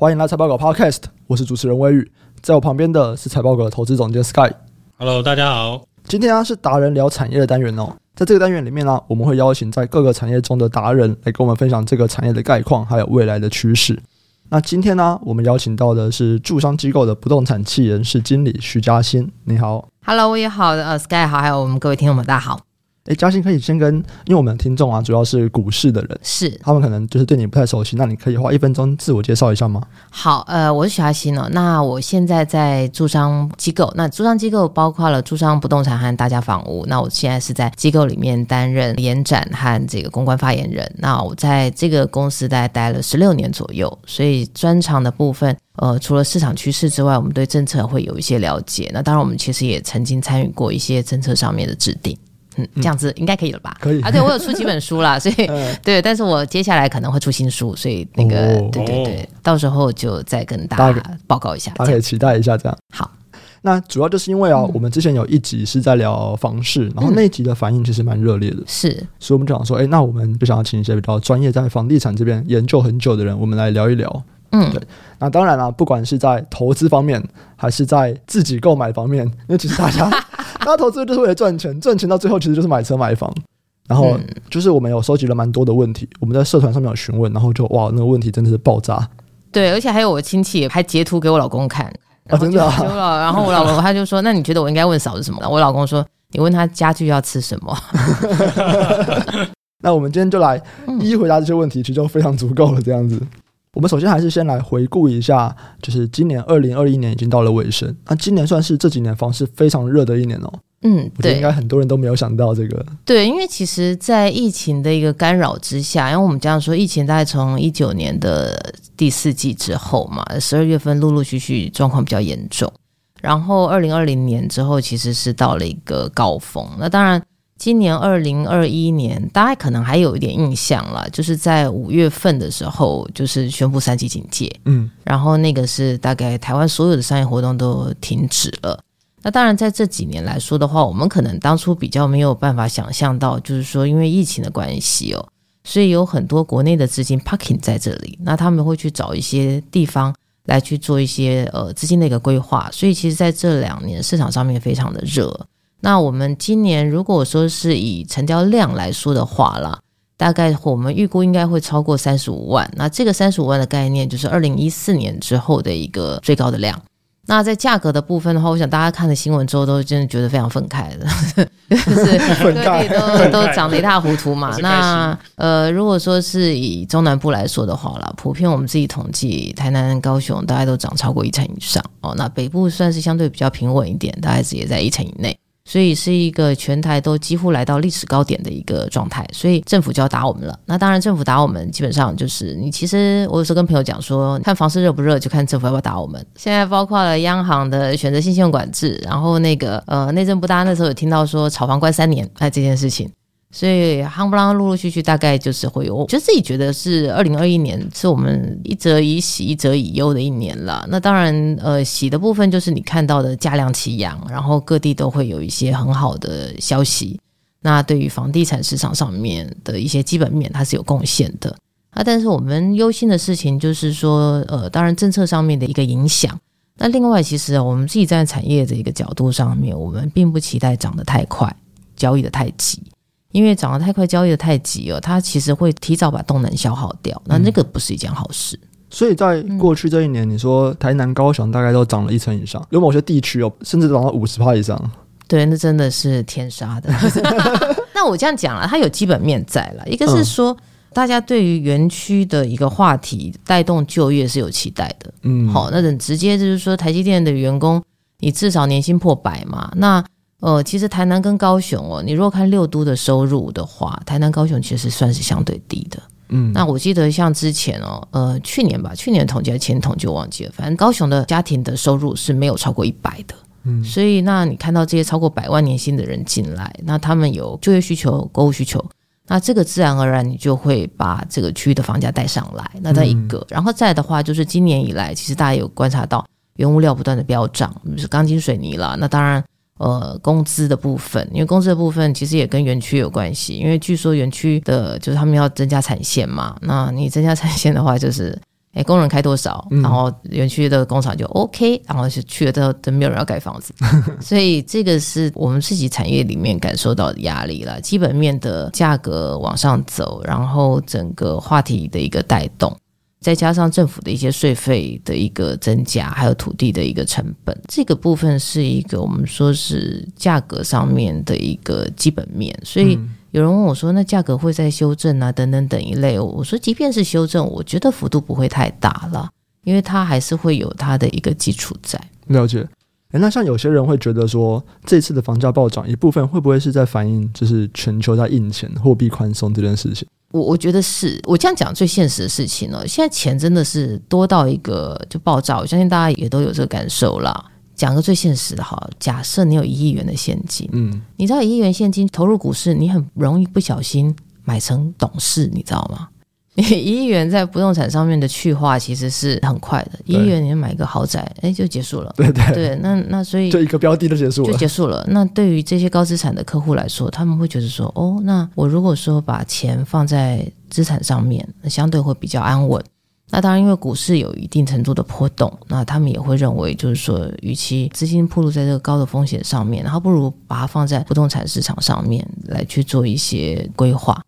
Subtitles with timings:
[0.00, 2.10] 欢迎来财报狗 Podcast，我是主持人威宇，
[2.40, 4.50] 在我旁边的是财报狗的投资总监 Sky。
[4.96, 5.82] Hello，大家好。
[6.04, 14.02] 今天啊是达人聊产业的单元哦，在这个单元里面呢、啊，我们会邀请在各个产业中的达人来跟我们分享这个产业的概况，还有未来的趋势。
[14.48, 19.86] 那今天呢、啊，我们邀请到的是住商机构的不动产企研室经理徐嘉欣，你好。
[20.06, 22.58] Hello，我也好，呃，Sky 好，还有我们各位听众们，大家好。
[23.06, 23.94] 诶，嘉欣可以先跟，
[24.26, 26.50] 因为我们的听众啊，主要是股市的人，是。
[26.62, 29.80] 他们可能就是对你不太熟悉，那你可以花一分钟自我介绍一下吗？
[30.10, 52.14] 好，呃，我是徐嘉欣哦，那我现在在住商机构，那住商机构包括了住商不动产和大家房屋，那我现在是在机构里面担任延展和这个公关发言人，那我在这个公司大概待了十六年左右，所以专长的部分，呃，除了市场趋势之外，我们对政策会有一些了解，那当然我们其实也曾经参与过一些政策上面的制定。
[52.56, 53.76] 嗯，这样子应该可以了吧？
[53.80, 54.00] 可以。
[54.00, 55.34] 啊，对，我有出几本书啦，所以
[55.82, 62.78] 对，但是我接下来可能会出新书，所以那个、哦、对对对，到时候就再跟大家报告一下，大家可以期待一下这样。
[62.92, 63.10] 好，
[63.62, 74.24] 那主要就是因为啊，嗯、我们之前有一集是在聊房市，然后那一集的反应其实蛮热烈的，是、嗯，所以我们就想说，哎，那我们就想要请一些比较专业在房地产这边研究很久的人，我们来聊一聊。
[74.52, 74.82] 嗯，对，
[75.20, 77.22] 那当然了，不管是在投资方面，
[77.54, 80.10] 还是在自己购买方面，因为其实大家，
[80.60, 83.32] 大家投资就是为了赚钱，赚钱到最后其实就是买车买房。
[83.88, 84.16] 然后
[84.48, 89.08] 就是我们有收集了蛮多的问题，我们在社团上面有询问，然后就哇，那个问题真的是爆炸。
[89.50, 91.92] 对，而且还有我亲戚还截图给我老公看，
[92.28, 93.18] 啊，真的啊。
[93.18, 97.76] 然后我老公他就说：“那你觉得我应该问嫂子什么？”我老公说：“你问他家具要吃什么。
[99.82, 100.62] ”那我们今天就来
[101.00, 103.20] 一一回答这些问题，其实就非常足够了，这样子。
[103.74, 110.52] 我们首先还是先来回顾一下，就是今年二零二一年已经到了尾声，那今年算是这几年房市非常热的一年哦。
[110.82, 112.84] 嗯，对，应该很多人都没有想到这个。
[113.04, 122.72] 对，因为其实，在疫情的一个干扰之下，因为我们这样说，疫情大概从一九年的第四季之后嘛，十二月份陆陆续续状况比较严重，
[123.20, 126.66] 然后二零二零年之后，其实是到了一个高峰。
[126.76, 127.22] 那当然。
[127.60, 138.82] 今年二零二一年，大家可能还有一点印象了，就是在五月份的时候，就是宣布三级警戒，嗯，然后那个是大概台湾所有的商业活动都停止了。
[139.20, 145.28] 那当然，在这几年来说的话，我们可能当初比较没有办法想象到，就是说因为疫情的关系哦，
[145.62, 150.14] 所以有很多国内的资金 parking 在这里，那他们会去找一些地方
[150.46, 155.46] 来去做一些呃资金的一个规划，所以其实在这两年市场上面非常的热。
[155.80, 159.78] 那我们今年如果说是以成交量来说的话啦，
[160.16, 162.70] 大概我们预估应该会超过三十五万。
[162.76, 166.80] 那这个三十五万的概念就是二零一四年之后的一个最高的量。
[167.26, 171.06] 那在价格的部分的话，我想大家看了新闻之后都真的觉得非常愤慨的，
[171.68, 174.56] 就是各地都都涨得一塌糊涂嘛。
[174.58, 182.14] 那呃，如果说是以中南部来说的话啦，普遍我们自己统计，台南、高雄大概都涨超过一成以上哦。
[182.16, 185.38] 那北部算是相对比较平稳一点，大概是也在一成以内。
[185.70, 190.58] 所以是一个全台都几乎来到历史高点的一个状态，所以政府就要打我们了。
[190.66, 196.26] 那当然，政府打我们，基本上就是你其实我有时候跟朋友讲说，看房市热不热，就看政府要不要打我们。
[196.34, 203.08] 现在包括了央行的选择性信用管制，然后那个呃内政部，大家那时候有听到说炒房关三年，哎这件事情。
[203.52, 205.96] 所以，夯不啷，陆陆续续，大概就是会有。
[205.96, 210.86] 我就自己觉得是二零二一年，是我们一则以喜，一则以忧的一年了。
[210.88, 217.18] 那当然，呃，喜的部分就是你看到的价量齐扬，然后各地都会有一些很好的消息。
[217.62, 221.54] 那对于房地产市场上面的一些基本面，它是有贡献的。
[221.90, 226.38] 啊，但是我们忧心的事情就是说，呃，当然政策上面的一个影响。
[226.78, 231.52] 那另外，其实我们自己在产业的一个角度上面，我们并不期待涨得太快，
[231.96, 232.80] 交易得太急。
[233.32, 238.58] 因为涨得太快，交易的太急了，它其实会提早把动能消耗掉，那那个不是一件好事。
[238.60, 244.90] 嗯、所以在过去这一年，你说台南、高雄大概都涨了一成以上，有某些地区哦，甚至涨到五十趴以上。
[245.28, 246.92] 对，那真的是天杀的。
[247.94, 250.56] 那我这样讲了，它有基本面在了，一个是说、嗯、
[250.92, 255.14] 大家对于园区的一个话题带动就业是有期待的。
[255.22, 257.80] 嗯，好，那等直接就是说台积电的员工，
[258.18, 260.04] 你至少年薪破百嘛，那。
[260.40, 266.02] 呃，其实台南跟高雄哦，你如果看六都的收入的话，台南、高雄其实算是相对低的。
[266.30, 273.34] 嗯，那我记得像之前哦，呃，去年吧，去年统计还是前统计就忘记了，反正高雄的家庭的收入是没有超过一百的。
[273.64, 278.82] 嗯，所以那你看到这些超过百万年薪的人进来，那他们有就业需求、购物需求，
[279.26, 282.70] 那这个自然而然你就会把这个区域的房价带上来。
[282.80, 286.24] 那再一个，嗯、然后再的话，就是今年以来，其实大家有观察到
[286.56, 289.44] 原物料不断的飙涨，比如说钢筋水泥了，那当然。
[289.80, 298.38] 呃，工资的部分，因为工资的部分其实也跟园区有关系，因为据说园区的就是他们要增加产线嘛，那你增加产线的话，就是
[298.74, 303.72] 哎，工人开多少，嗯、然后园区的工厂就 OK，然后就去了之后都没有人要盖房子，
[304.20, 307.80] 所以这个是我们自己产业里面感受到的压力了。
[307.80, 312.76] 基本面的价格往上走，然后整个话题的一个带动，
[313.20, 322.98] 再加上政府的一些税费的一个增加，还有土地的一个成本，这个部分是一个我们说是价格上面的一个基本面，所以。
[323.32, 325.30] 有人问我说：“那价格会再修正啊？
[325.30, 329.30] 等等等一类。”我说：“即便是修正，我觉得幅度不会太大了，
[329.62, 331.96] 因为它还是会有它的一个基础在。”
[332.26, 332.66] 了解。
[333.12, 340.08] 诶，那像有些人会觉得说，这次的房价暴涨一部分会不会是在反映就是全球在印钱、货币宽松这件事情？
[340.32, 342.86] 我我觉得是我这样讲最现实的事情了。
[342.86, 347.44] 现在钱真的是多到一个就爆炸，我相信大家也都有这个感受啦。
[347.74, 356.08] 讲个最现实的哈，假设你有一亿元的现金，嗯，你知道一亿元现金投入股市，你很容易不小心买成董事，你知道吗？
[356.54, 362.12] 你一亿元在不动产上面的去化其实是很快的，一亿元你买一个豪宅，哎，就结束了。
[362.16, 365.06] 对对对，那那所以就一个标的就结束了，就结束了。
[365.08, 372.82] 那对于这些高资产的客户来说，他们会觉得说，哦，那我如果说把钱放在资产上面，那相对会比较安稳。
[373.32, 384.20] 那当然，因为股市有一定程度的波动，那他们也会认为，就是说，与其资金暴露在这个高的风险上面，然后不如把它放在不动产市场上面来去做一些规划。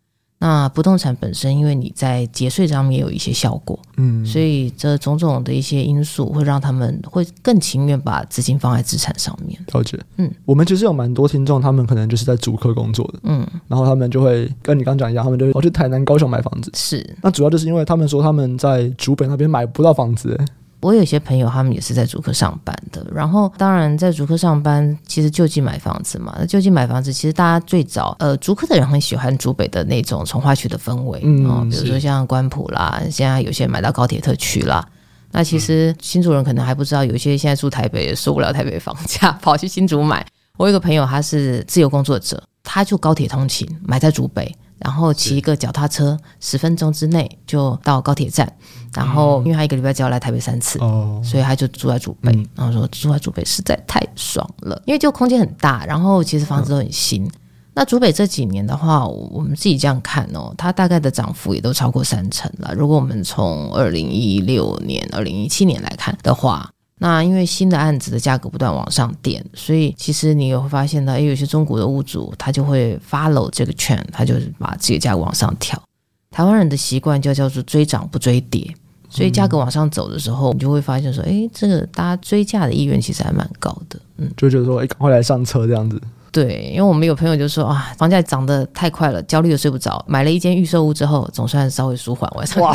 [0.44, 9.56] 那不动产本身，因为你在节税上面也有一些效果，嗯，所以这种种的一些因素会让他们会更情愿把资金放在资产上面。
[9.72, 16.72] 了解，嗯，我们其实有蛮多听众，他们可能就是在主科工作的，嗯，然后他们就会跟你刚讲一样，他们就会跑去台南、高雄买房子。
[16.74, 20.44] 是，那主要就是因为他们说他们在竹北那边买不到房子，欸。
[20.82, 23.06] 我有些朋友，他们也是在竹科上班的。
[23.14, 26.34] 然后，当然在竹科上班，其实就近买房子嘛。
[26.36, 34.84] 那就近买房子，其实大家最早，呃，竹科的人很喜欢竹北的那种从化区的氛围，嗯、哦，比如说像关埔啦，现在有些买到高铁特区啦。
[35.30, 40.26] 那其实新竹人可能还不知道，有些现在住台北也受不了台北房价，跑去新竹买。
[40.58, 44.54] 我有一个朋友，他是自由工作者，他就高铁通勤，买在竹北。
[44.78, 48.52] 然后骑一个脚踏车，十分钟之内就到高铁站。
[48.92, 52.32] 然后，因为他一个礼拜只要来台北三次，哦，所以他就住在竹北。
[52.56, 57.30] 然后说住在竹北实在太爽了，因为就空间很大，然后其实房子都很新。
[57.74, 62.74] 那竹北这几年的话，我们自己这样看哦，它大概的涨幅也都超过三成了。
[62.74, 66.68] 如果我们从二零一六年、二零一七年来看的话。
[67.02, 75.82] 那因为新的案子的价格不断往上垫，所以其实你也会发现到，有些中国的屋主他就会 follow 这个券他就是把这个价格往上调。
[76.30, 78.72] 台湾人的习惯就叫做追涨不追跌，
[79.08, 86.00] 所以价格往上走的时候，你就会发现说，哎，这个大家追价的意愿其实还蛮高的，嗯，就觉得说，哎，赶快来上车这样子。
[86.32, 90.02] 对，因为我们有朋友就说啊，房价涨得太快了，焦虑的睡不着。
[90.08, 92.74] 买了一间预售屋之后，总算稍微舒缓，晚上哇，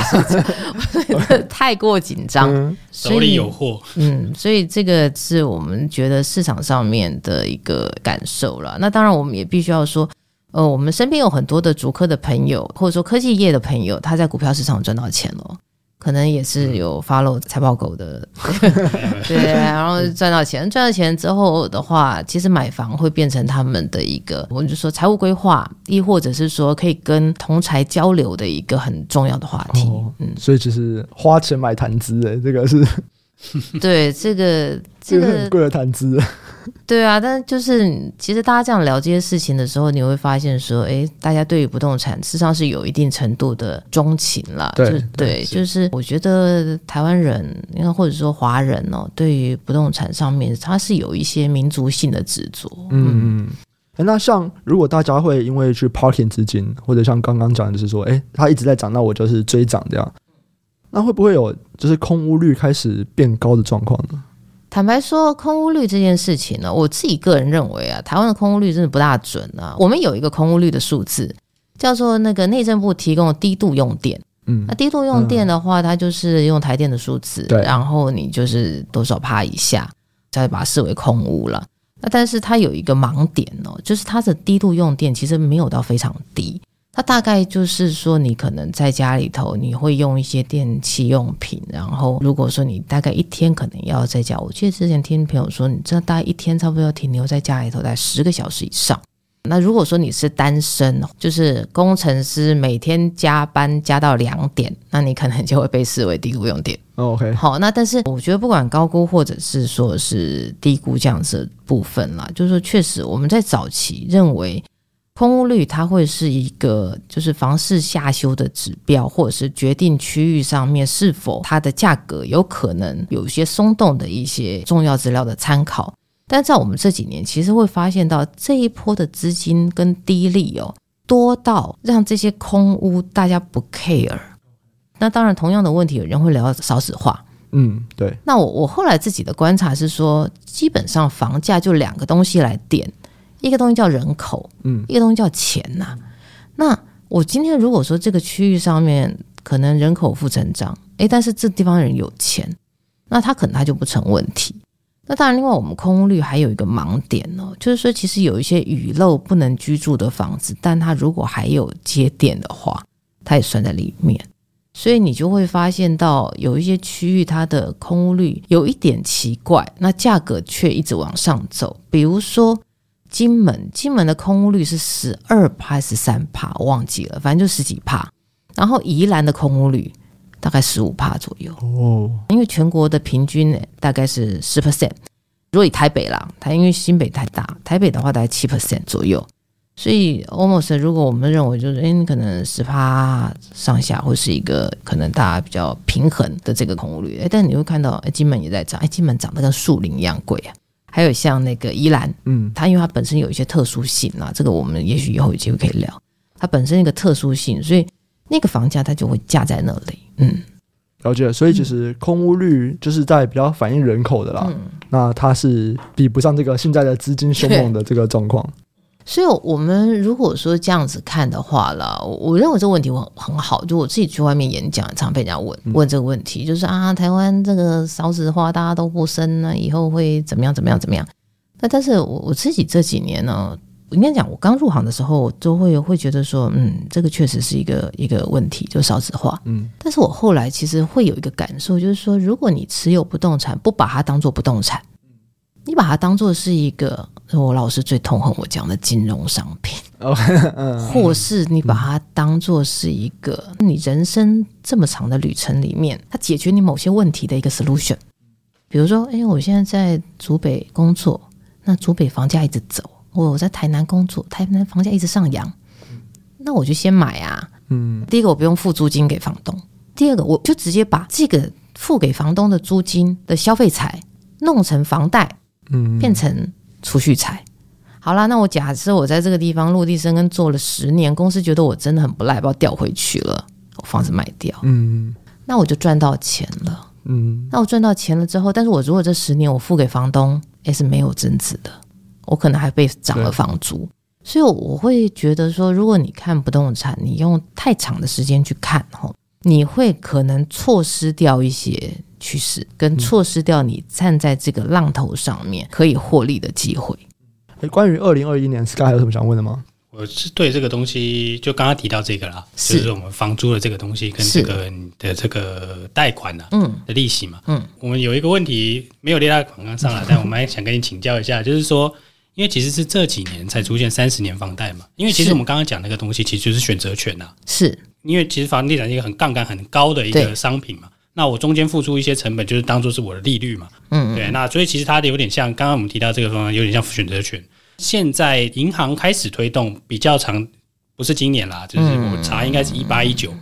[1.49, 3.81] 太过紧张，嗯、手里有货。
[3.95, 8.77] 嗯，所以这个是我们觉得市场上面的一个感受了。
[8.79, 10.07] 那当然，我们也必须要说，
[10.51, 15.57] 呃，我们身边有很多的竹科的朋友，或者说科技业的朋友，他在股票市场赚到钱了。
[16.07, 18.25] 可能也是有 follow 财报狗的，
[19.27, 29.85] 对，然后赚到钱，赚到钱之后的话，其实买房会变成他们的一个，我们就说财务规划，亦或者是说可以跟同财交流的一个很重要的话题。
[29.89, 32.87] 哦、嗯，所以其实花钱买谈资，哎，这个是。
[33.79, 36.19] 对，这个这个很贵的谈资。
[36.85, 44.73] 对啊，但就是其实大家这样聊这些事情的时候，你会发现说，哎，大家对于不动产事实上是有一定程度的钟情了。
[44.75, 52.69] 对就对，是就是我觉得台湾人，应该或者说华人哦，对于不动产上面，他是有一些民族性的执着。
[52.91, 53.49] 嗯嗯。
[53.95, 60.13] 哎，那像如果大家会因为去 parking 资金，或者像刚刚讲的就是说，哎，它一直在涨，那我就是追涨这样。
[60.89, 64.23] 那会不会有就是空屋率开始变高的状况呢？
[64.69, 69.75] 坦白说，空屋率这件事情呢，我自己个人认为啊，台湾的空屋率真的不大准啊。
[69.79, 71.33] 我们有一个空屋率的数字，
[71.77, 74.21] 叫做那个内政部提供的低度用电。
[74.45, 79.89] 嗯，那低度用电的话，它就是用台电的数字，对，然后你就是多少趴以下，
[80.31, 81.63] 再把它视为空屋了。
[82.01, 86.61] 那但是它有一个盲点哦，就是它的低度用电其实没有到非常低。
[86.97, 98.99] 它大概就是说，你可能在家里头，你会用一些电器用品，然后如果说你大概一天可能要在家，我记得之前听朋友说，你这大概一天差不多要停留在家里头在十个小时以上。
[99.43, 106.75] 那如果说你是单身，就是工程师，每天加班加到两点，那你可能就会被视为低估用电。
[106.95, 114.63] OK，好，那但是我觉得不管高估或者是说是低估这样子的部分啦，就是说确实我们在早期认为。
[115.17, 125.91] 空屋率它会是一个就是房市下修的指标，或者是决定区域上面是否它的价格有可能有一些松动的一些重要资料的参考。
[126.27, 130.71] 但在我们这几年，其实会发现到这一波的资金跟低利哦，
[131.07, 134.19] 多到让这些空屋大家不 care。
[134.99, 137.25] 那当然，同样的问题，有人会聊少子化。
[137.53, 138.15] 嗯，对。
[138.23, 142.87] 那我我后来自己的观察是说，基本上房价就两个东西来点，
[143.41, 145.99] 一个东西叫人口，嗯，一个东西叫钱呐、啊。
[146.55, 152.49] 那我今天如果说这个区域上面可能人口负成长，诶，但是这地方人有钱，
[153.09, 154.55] 那他可能他就不成问题。
[155.09, 162.83] 那当然，另外我们空屋率还有一个盲点哦，就是说其实有一些雨漏不能居住的房子，但它如果还有接电的话，
[163.23, 164.19] 它也算在里面。
[164.73, 171.79] 所以你就会发现到有一些区域，它的空屋率有一点奇怪，那价格却一直往上走。
[171.89, 172.59] 比如说
[173.09, 178.09] 金门，金门的空屋率是十二帕还是十三帕，我忘记了，反正就十几帕。
[178.55, 179.91] 然后宜兰的空屋率
[180.39, 184.91] 大概十五帕左右哦，因为全国的平均呢大概是十 percent。
[185.51, 189.25] 如果以台北啦，它因为新北太大，台北的话大概七 percent 左右。
[189.79, 197.19] 所以，almost 如果我们认为就是，哎，你可能十趴上下，会是一个可能大家比较平衡的这个空屋率。
[197.21, 200.53] 哎，但你会看到，哎，金门也在涨，哎，金门涨得跟树林一样贵啊。
[200.91, 206.01] 还有像那个宜兰，嗯，它因为它本身有一些特殊性啊，这个我们也许以后有机会可以聊。
[206.39, 207.85] 它本身一个特殊性，所以
[208.29, 209.99] 那个房价它就会架在那里。
[210.17, 210.41] 嗯，
[211.03, 211.31] 了解。
[211.33, 214.45] 所以其实空屋率就是在比较反映人口的啦。
[214.49, 218.47] 嗯，那它是比不上这个现在的资金凶猛 的这个状况。
[219.09, 223.63] 所以，我们如果说这样子看的话了，我认为这个问题我很好。
[223.63, 230.53] 就我自己去外面演讲，常被人家问问这个问题，就是啊，台湾这个少子化，大家都不生，那以后会怎么样？
[230.53, 230.77] 怎么样？
[230.77, 231.07] 怎么样？
[231.61, 233.57] 那但是我我自己这几年呢，
[233.89, 239.41] 我应该讲，我刚入行的时候，我都会会觉得说，嗯，这个确实是一个一个问题，就少子化。
[239.45, 244.81] 嗯，但是我后来其实会有一个感受，就是说，如果你持有不动产，不把它当做不动产。
[245.63, 249.77] 你把它当做是一个，我老师最痛恨我讲的金融商品，
[250.93, 257.97] 或是你把它当做是一个你人生这么长的旅程里面，它解决你某些问题的一个 solution。
[258.69, 261.19] 比如说，哎，我现在在竹北工作，
[261.63, 262.81] 那竹北房价一直走；
[263.11, 265.51] 我在台南工作，台南房价一直上扬，
[266.37, 267.49] 那我就先买啊。
[267.69, 269.53] 嗯，第一个我不用付租金给房东，
[269.95, 273.99] 第二个我就直接把这个付给房东的租金的消费财
[274.39, 275.29] 弄成房贷。
[275.69, 276.53] 嗯，变成
[276.87, 277.43] 储蓄财。
[277.99, 285.13] 好啦，那我假设我在这个地方落地生根做了十年，公司觉得我真的很不赖，把我调回去了，我房子卖掉，嗯，
[285.43, 291.69] 那我就赚到钱了，嗯，那我赚到钱了之后，但是我如果这十年我付给房东，也是没有增值的，
[292.25, 293.85] 我可能还被涨了房租，
[294.23, 301.93] 所以我会觉得说，如果你看不动产，你用太长的时间去看，吼，你会可能错失掉一些。
[302.19, 306.97] 趋势跟错失掉你站在这个浪头上面可以获利的机会。
[307.61, 309.63] 诶，关于二零二一年，Sky 还有什么想问的吗？
[309.89, 312.77] 我是对这个东西，就刚刚提到这个啦，是。
[312.77, 321.91] 就是我们房租的这个东西跟这个你的这个贷款啊，嗯，的利息嘛，嗯，我们有一个问题没有列在广告上来， 但我们还想跟你请教一下，就是说，
[322.35, 327.75] 因为其实是这几年才出现三十年房贷嘛，因为其实我们刚刚讲那个东西，其实就是选择权呐，是。
[328.03, 330.87] 因为其实房地产是一个很杠杆很高的一个商品嘛。
[331.17, 333.67] 那我中间付出一些成本，就是当做是我的利率嘛。
[333.89, 334.29] 嗯，对。
[334.29, 337.43] 那所以其实它的有点像刚刚我们提到这个方案，有点像选择权。
[337.79, 340.47] 现在银行开始推动比较长，
[340.95, 343.33] 不是今年啦，就是我查应该是一八一九，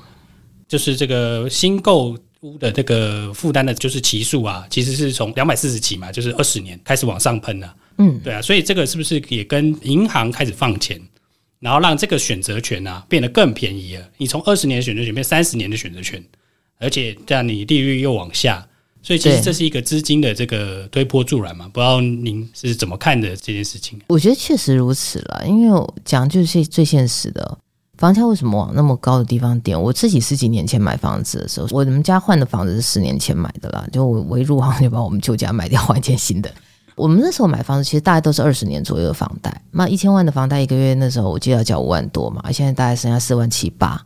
[0.69, 7.75] 就是这个新购屋的这个负担的，就是期数啊，其实是从两百四十起嘛，就是二十年开始往上喷了。
[7.97, 8.41] 嗯，对啊。
[8.41, 10.97] 所以这个是不是也跟银行开始放钱，
[11.59, 14.09] 然后让这个选择权啊变得更便宜了？
[14.15, 16.23] 你从二十年的选择权变三十年的选择权。
[16.79, 18.67] 而且这样你利率又往下，
[19.01, 21.69] 所以其实这是一个资金的这个推波助澜嘛？
[21.71, 23.99] 不知道您是怎么看的这件事情？
[24.07, 27.57] 我觉得确实如此了，因为我讲就是最现实的，
[27.97, 29.79] 房价为什么往那么高的地方点？
[29.79, 36.51] 我自己十几年前买房子的时候，我们家换的房子是十年前买的啦，就我一入行就把我们旧家卖掉换一间新的。
[36.95, 44.03] 我们那时候买房子其实大概都是二十年左右的房贷，那一千万的房贷一个月那时候我记得要交五万多嘛，现在大概剩下四万七八。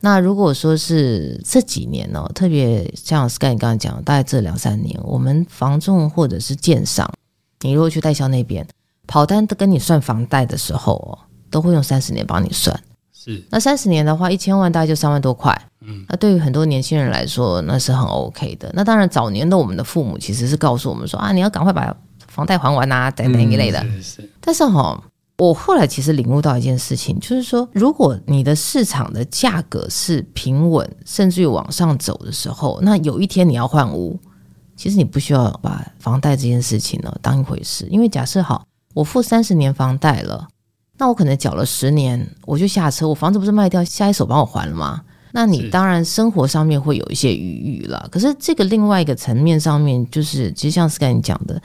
[0.00, 7.10] 那如果说是这几年呢、哦，特别像 Sky 你刚刚讲，大概这两三年，我们房仲或者是建商，
[7.60, 8.66] 你如果去代销那边
[9.06, 11.18] 跑单都跟你算房贷的时候哦，
[11.50, 12.78] 都会用三十年帮你算。
[13.12, 15.54] 是，那三十年的话，一千万大概就三万多块。
[15.82, 18.70] 嗯，那对于很多年轻人来说，那是很 OK 的。
[18.72, 21.94] 那当然，早年的我们的父母其实是告诉我们说啊，你要赶快把
[22.26, 23.82] 房贷还完啊，等等一类的。
[23.82, 24.30] 是是。
[24.40, 25.02] 但是哈、哦，
[25.40, 34.20] 我后来其实领悟到一件事情，就是说，如果你的市场的价格是平稳，甚至于往上走的时候，那有一天你要换屋，
[34.76, 40.46] 其实你不需要把房贷这件事情呢当一回事，因为假设好，我付三十年房贷了，
[40.98, 45.00] 那我可能缴了十年，我就下车，我房子不是卖掉，下一手帮我还了吗？
[45.32, 48.06] 那你当然生活上面会有一些余裕了。
[48.12, 51.58] 可是这个另外一个层面上面，就是其实像是刚才你讲的。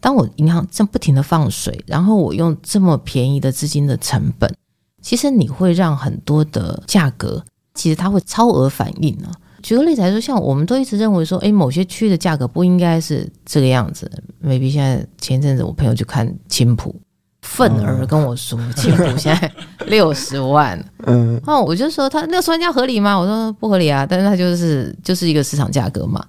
[0.00, 4.52] 当我银行这样不停的放水，然后我用这么便宜的资金的成本，
[5.00, 7.42] 其实你会让很多的价格，
[7.74, 9.32] 其实它会超额反应啊。
[9.62, 14.08] 举个例子来说，像我们都一直认为说，诶，某些区的价格不应该是这个样子。
[14.44, 16.94] maybe 现在前一阵子我朋友去看青浦，
[17.42, 19.52] 愤而跟我说，青浦现在
[19.88, 23.18] 六十万，嗯，哦，我就说他六十万这样合理吗？
[23.18, 26.24] 我说不合理啊，但是他就是就是一个市场价格嘛。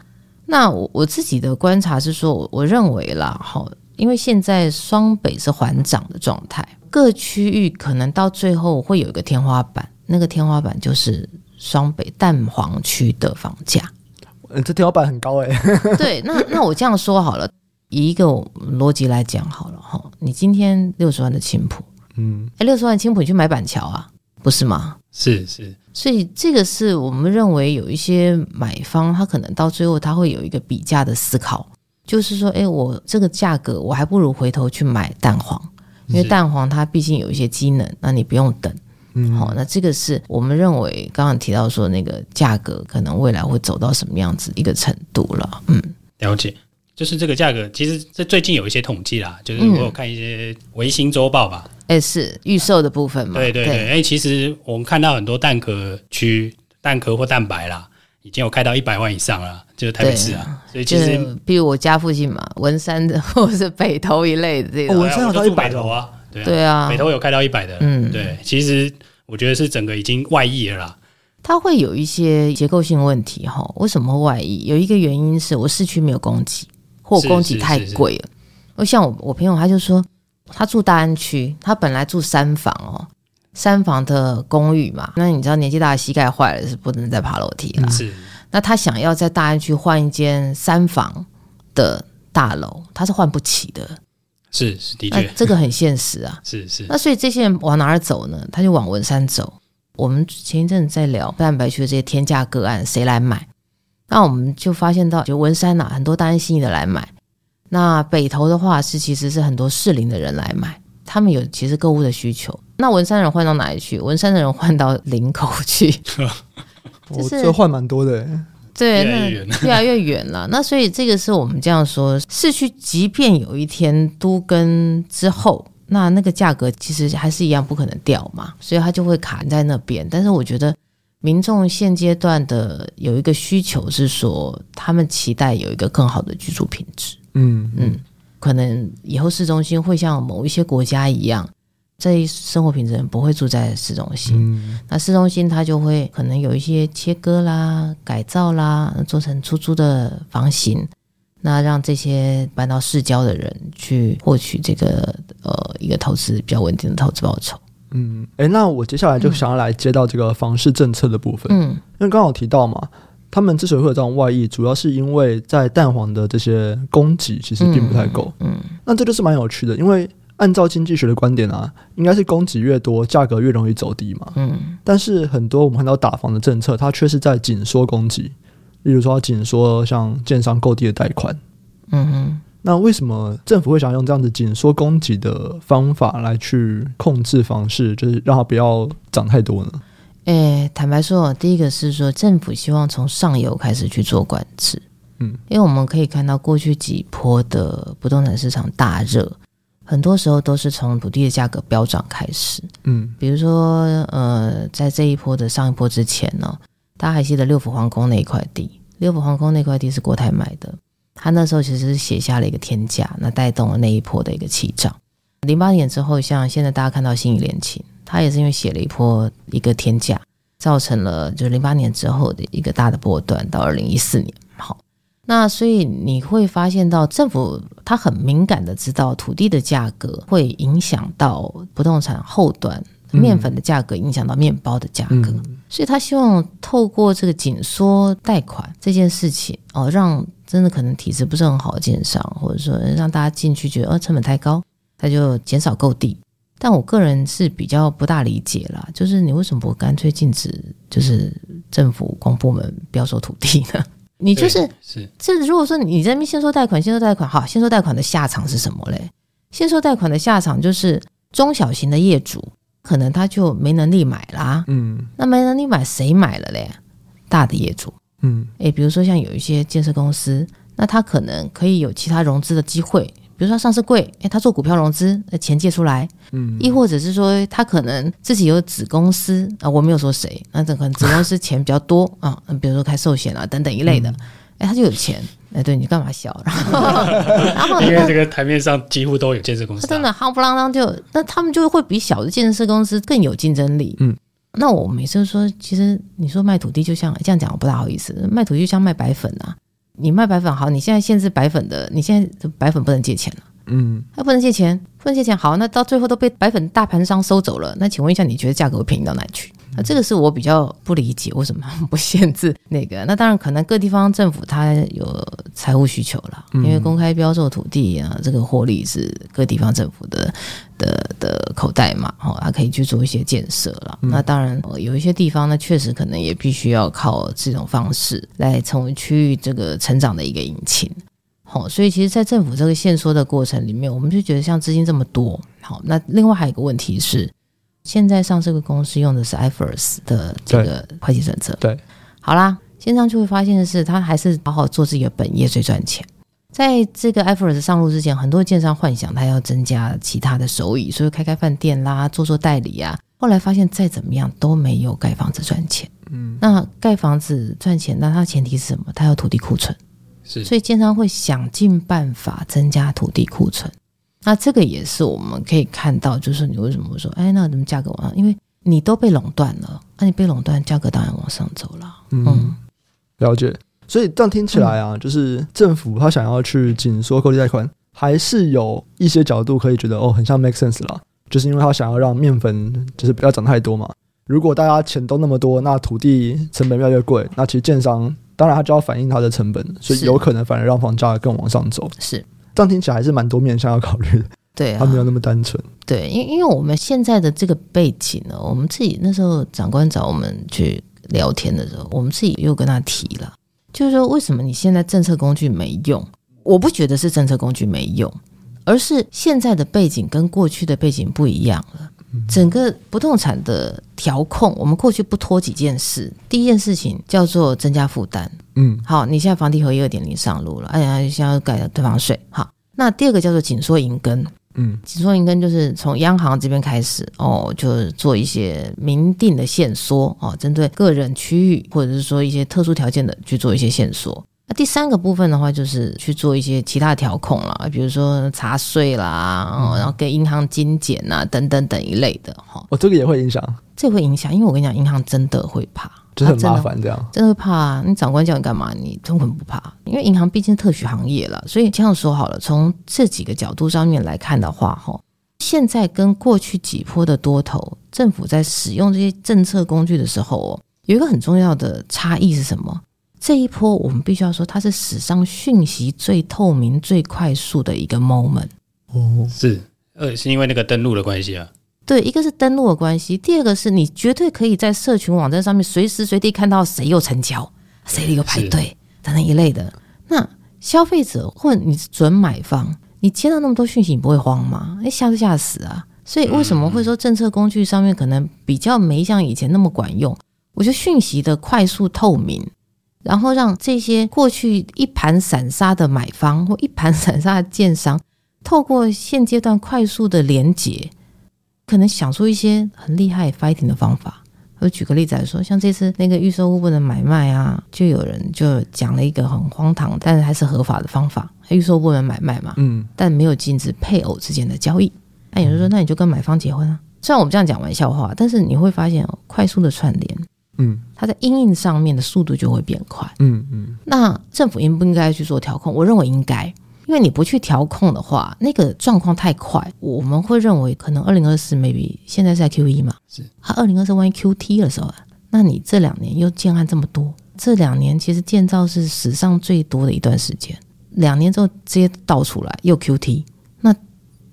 [0.49, 13.81] 那我我自己的观察是说，我我认为啦，哈，因为现在双北是缓涨的状态，各区域可能到最后会有一个天花板，那个天花板就是双北蛋黄区的房价。
[14.49, 15.95] 嗯，这天花板很高哎、欸。
[15.97, 17.49] 对，那那我这样说好了，
[17.89, 21.83] 以一个逻辑来讲好了哈，你今天六十万的青浦，
[22.15, 24.07] 嗯，哎，六十万的青浦你去买板桥啊，
[24.41, 24.95] 不是吗？
[25.11, 25.75] 是是。
[25.97, 31.67] 所以这个是我们认为有一些买方，他可能到最后他会有一个比价的思考，
[32.05, 35.59] 就是说，哎，我这个价格我还不如回头去买蛋黄，
[36.05, 38.71] 因为蛋黄它毕竟有一些机能，那你不用等。
[39.15, 45.63] 嗯，好，那这个是我们认为刚刚提到说那个价格可能未来会走到什么样子一个程度了。
[45.65, 45.81] 嗯，
[46.19, 46.55] 了解，
[46.97, 51.69] 就是这个价格，其实这最近有一些统计啦，就是我有看一些维新周报吧。
[51.85, 53.35] 哎，是预售的部分嘛？
[53.39, 56.51] 对对对，哎，其实我们看到很多蛋壳区、
[56.81, 57.87] 蛋壳或蛋白啦，
[58.23, 60.59] 已经有开到一百万以上了，就是台北市啊。
[60.71, 68.35] 所以其实，比如我家附近嘛，文山的 或者是北投一类的这种，文山有到一百头啊，对啊，北投有开到一百的，嗯，对。
[68.41, 68.91] 其实
[69.27, 70.97] 我觉得是整个已经外溢了啦。
[71.43, 74.65] 它会有一些结构性问题哈，为什么会外溢？
[74.65, 76.67] 有一个原因是我市区没有供给，
[77.07, 78.29] 或供给太贵了。
[78.75, 80.03] 我像我我朋友他就说。
[80.49, 83.05] 他住大安区，他本来住三房哦，
[83.53, 85.11] 三房的公寓嘛。
[85.17, 87.91] 那你知道年纪大的膝盖坏了是不能再爬楼梯了。
[87.91, 88.13] 是。
[88.49, 91.25] 那他想要在大安区换一间三房
[91.75, 93.85] 的大楼，他是换不起的。
[94.49, 96.39] 是是的确，这个很现实啊。
[96.45, 96.85] 是是。
[96.87, 98.47] 那所以这些人往哪儿走呢？
[98.49, 99.53] 他就往文山走。
[99.97, 103.45] 我们前一阵子在聊蛋白区的这些天价个案，谁来买？
[104.09, 107.07] 那我们就发现到，就文山呐、啊，很多大安信义的来买。
[107.69, 112.57] 那北投的话是，其实是很多适龄的人来买，他们有其实购物的需求。
[112.77, 113.99] 那文山人换到哪里去？
[113.99, 115.93] 文山的人换到林口去，
[117.09, 118.25] 我、 就是、哦、这换蛮多的。
[118.73, 120.47] 对，那 越来越远了。
[120.51, 130.07] 那所以这个是我们这样说，市区即便有一天都跟之后，那那个价格其实还是一样不可能掉嘛，所以它就会卡在那边。
[130.09, 130.73] 但是我觉得
[131.27, 137.17] 民众现阶段的有一个需求是说，他们期待有一个更好的居住品质。
[137.33, 137.99] 嗯嗯，
[138.39, 141.45] 可能以后市中心会像某一些国家一样，
[141.97, 144.37] 这一生活品质人不会住在市中心。
[144.37, 150.87] 嗯，那市中心它就会可能有一些切割啦、改造啦，做成出租的房型，
[151.41, 155.13] 那让这些搬到市郊的人去获取这个
[155.43, 157.59] 呃一个投资比较稳定的投资报酬。
[157.91, 161.47] 嗯，哎、欸，那我接下来就想要来接到这个房市政策的部分。
[161.49, 162.89] 嗯，因为刚好提到嘛。
[163.29, 168.31] 他们之所以会有这种外溢，主要是因为在蛋黄的这些供给其实并不太够。
[168.39, 174.31] 嗯，嗯，那这就是蛮有趣的，因为按照经济学的观点啊，应该是供给越多，价格越容易走低嘛。
[174.37, 178.31] 嗯，但是很多我们看到打房的政策，它却是在紧缩供给，
[178.83, 181.37] 例如说紧缩像建商购地的贷款。
[181.91, 189.71] 嗯嗯，那为什么政府会想用这样子紧缩供给的方法来去控制房市，就是让它不要涨太多呢？
[190.25, 194.81] 诶，坦白说，第一个是说政府希望从上游开始去做管制，
[195.19, 199.31] 嗯，因为我们可以看到过去几波的不动产市场大热，
[199.85, 206.57] 很多时候都是从土地的价格飙涨开始，嗯，比如说，呃，在这一波的上一波之前呢，
[206.97, 210.73] 大家还记得六福皇宫那一块地，六福皇宫那块地是国泰买的，
[211.17, 214.95] 他那时候其实是写下了一个天价，那带动了那一波的一个起涨。
[215.41, 217.83] 零八年之后，像现在大家看到信义联勤。
[218.09, 220.17] 他也是因为写了一波一个天价，
[220.57, 224.33] 造成了就是零八年之后的一个大的波段，到二零一四年。
[224.55, 224.77] 好，
[225.25, 244.63] 那所以你会发现到政府他很敏感的知道土地的价格会影响到不动产后端，面粉的价格影响到面包的价格，嗯，所以他希望透过这个紧缩贷款这件事情哦，让真的可能体质不是很好的建商，或者说让大家进去觉得呃成本太高，
[244.97, 246.17] 他就减少购地。
[246.57, 250.51] 但我个人是比较不大理解啦，就是你为什么不干脆禁止，
[250.89, 251.31] 就是
[251.69, 253.83] 政府公部门标收土地呢？
[254.17, 259.07] 你就是是，这如果说你在那边先收贷款，先收贷款，好，先收贷款的下场是什么嘞？
[259.51, 260.99] 先收贷款的下场就是
[261.31, 262.43] 中小型的业主
[262.81, 266.71] 可能他就没能力买啦，嗯，那没能力买谁买了嘞？
[267.29, 273.11] 大的业主，嗯，诶，比如说像有一些建设公司，那他可能可以有其他融资的机会。
[273.37, 284.09] 比如说上市柜，诶，他做股票融资，那钱借出来，嗯，亦或者是说他可能自己有子公司啊，我没有说谁，那这可能子公司 钱比较多啊，比如说开寿险啊等等一类的，
[284.57, 285.21] 诶，他就有钱，
[285.53, 286.35] 诶，对你干嘛笑？
[286.43, 286.71] 然后，
[287.53, 294.17] 然后因为这个台面上几乎都有建设公司，真的夯不啷当就，那他们就会比小的建设公司更有竞争力，嗯，
[294.57, 299.55] 那我每次说，其实你说卖土地就像这样讲，我不大好意思，卖土地就像卖白粉啊。
[299.99, 309.51] 你卖白粉好，你现在限制白粉的，你现在白粉不能借钱了，嗯，还不能借钱，不能借钱，好，那到最后都被白粉大盘商收走了，那请问一下，你觉得价格会便宜到哪去？
[309.77, 313.05] 那这个是我比较不理解，为什么不限制那个？
[313.05, 320.33] 那当然可能各地方政府它有财务需求了，因为公开标售土地啊，这个获利是各地方政府的。
[320.77, 323.97] 的的口袋嘛，哦，它可以去做一些建设了。
[324.03, 330.87] 嗯、那当然，有一些地方呢，确实可能也必须要靠这种方式来成为区域这个成长的一个引擎。
[331.43, 337.27] 好，所以其实，在政府这个限缩的过程里面，我们就觉得像资金这么多，好，那另外还有一个问题是，
[337.87, 341.79] 现在上市的公司用的是 IFRS 的这个会计准则，对，
[342.19, 346.05] 好啦，线上就会发现的是，他还是好好做自己的本业最赚钱。
[346.51, 352.99] 在这个 IFRS 上路之前，很多建商幻想他要增加其他的收益，所以开开饭店啦，做做代理啊。
[353.15, 355.89] 后来发现再怎么样都没有盖房子赚钱。
[356.11, 358.85] 嗯，那盖房子赚钱，那它前提是什么？
[358.93, 359.73] 它要土地库存。
[360.23, 363.71] 是，所以建商会想尽办法增加土地库存。
[364.23, 368.17] 那这个也是我们可以看到，就是你为什么会说，哎，那怎么价格往上？
[368.17, 371.95] 因为你都被垄断了，那你被垄断，价格当然往上走了。
[372.11, 372.55] 嗯，嗯
[373.19, 373.55] 了解。
[373.87, 380.99] 所以这样听起来啊，就是政府他想要去紧缩购地贷款，还是有一些角度可以觉得哦，很像 make sense 啦。
[381.29, 383.89] 就是因为他想要让面粉就是不要涨太多嘛。
[384.25, 391.89] 如果大家钱都那么多，那土地成本越来越贵，那其实建商当然他就要反映他的成本，所以有可能反而让房价更往上走。
[391.97, 392.25] 是
[392.57, 394.25] 这样听起来还是蛮多面向要考虑的。
[394.55, 395.63] 对啊，他没有那么单纯。
[395.85, 403.31] 对，因因为我们现在的这个背景呢，我们自己那时候长官找我们去聊天的时候，我们自己又跟他提了。
[403.71, 406.03] 就是说，为什么你现在政策工具没用？
[406.41, 408.11] 我不觉得是政策工具没用，
[408.65, 411.91] 而是现在的背景跟过去的背景不一样了。
[412.27, 416.11] 整个不动产的调控，我们过去不拖几件事。
[416.27, 422.49] 第一件事情叫做增加负担，嗯，好，你现在房地合一二点零上路了，哎呀，现在要盖囤房税，好。
[422.75, 424.25] 那第二个叫做紧缩银根。
[424.55, 434.25] 嗯，紧缩银根就是从央行这边开始哦，就是做一些明定的限缩哦，针对个人区域或者是说一些特殊条件的去做一些限缩。
[434.47, 442.65] 那第三个部分的话，就是去做一些其他调控啦，比如说查税啦，嗯、然后给银行精简啊等等等一类的哈。
[442.69, 443.43] 哦，这个也会影响，
[443.75, 445.91] 这会影响，因为我跟你讲，银行真的会怕。
[446.15, 447.79] 就很麻烦，这样真的会怕。
[447.85, 451.43] 你长官叫你干嘛，你根本不怕，因为银行毕竟是特许行业了。
[451.45, 454.99] 所以这样说好了，从这几个角度上面来看的话，哈，
[455.37, 462.81] 现在跟过去几波的多头，政府在使用这些政策工具的时候，哦，有一个很重要的差异是什么？
[463.19, 468.49] 这一波我们必须要说，它是史上讯息最透明、最快速的一个 moment。
[468.93, 469.61] 哦，是，
[469.93, 471.49] 呃，是因为那个登录的关系啊。
[471.85, 477.49] 对，一个是登录的关系，第二个是你绝对可以在社群网站上面随时随地看到谁又成交，
[477.85, 479.71] 谁又排队等等一类的。
[480.07, 484.79] 那消费者或你是准买方，你接到那么多讯息，你不会慌吗？
[484.83, 485.85] 哎，吓都吓死啊！
[486.03, 490.17] 所以为什么会说政策工具上面可能比较没像以前那么管用？
[490.53, 492.45] 我觉得讯息的快速透明，
[493.03, 497.99] 然后让这些过去一盘散沙的买方或一盘散沙的建商，
[498.43, 500.89] 透过现阶段快速的连结。
[501.65, 504.23] 可能想出一些很厉害 fighting 的方法。
[504.59, 514.91] 我举个例子来说，像这次那个预售屋不能买卖啊，就有人就讲了一个很荒唐，但是还是合法的方法，预售不能买卖嘛，嗯，但没有禁止配偶之间的交易。
[515.31, 516.79] 那有人说，那你就跟买方结婚啊？
[517.01, 520.17] 虽然我们这样讲玩笑话，但是你会发现哦，快速的串联，
[520.57, 523.77] 嗯，它在因应上面的速度就会变快，嗯嗯。
[523.85, 525.73] 那政府应不应该去做调控？
[525.73, 526.53] 我认为应该。
[526.87, 534.89] 因为你不去调控的话，那个状况太快，我们会认为可能二零二四 maybe 现在是在 Q 一嘛，是，它二零二四万一 Q T 的时候，
[535.29, 540.57] 那你这两年又建案这么多，这两年其实建造是史上最多的一段时间，
[540.91, 543.25] 两年之后直接倒出来又 Q T，
[543.59, 543.75] 那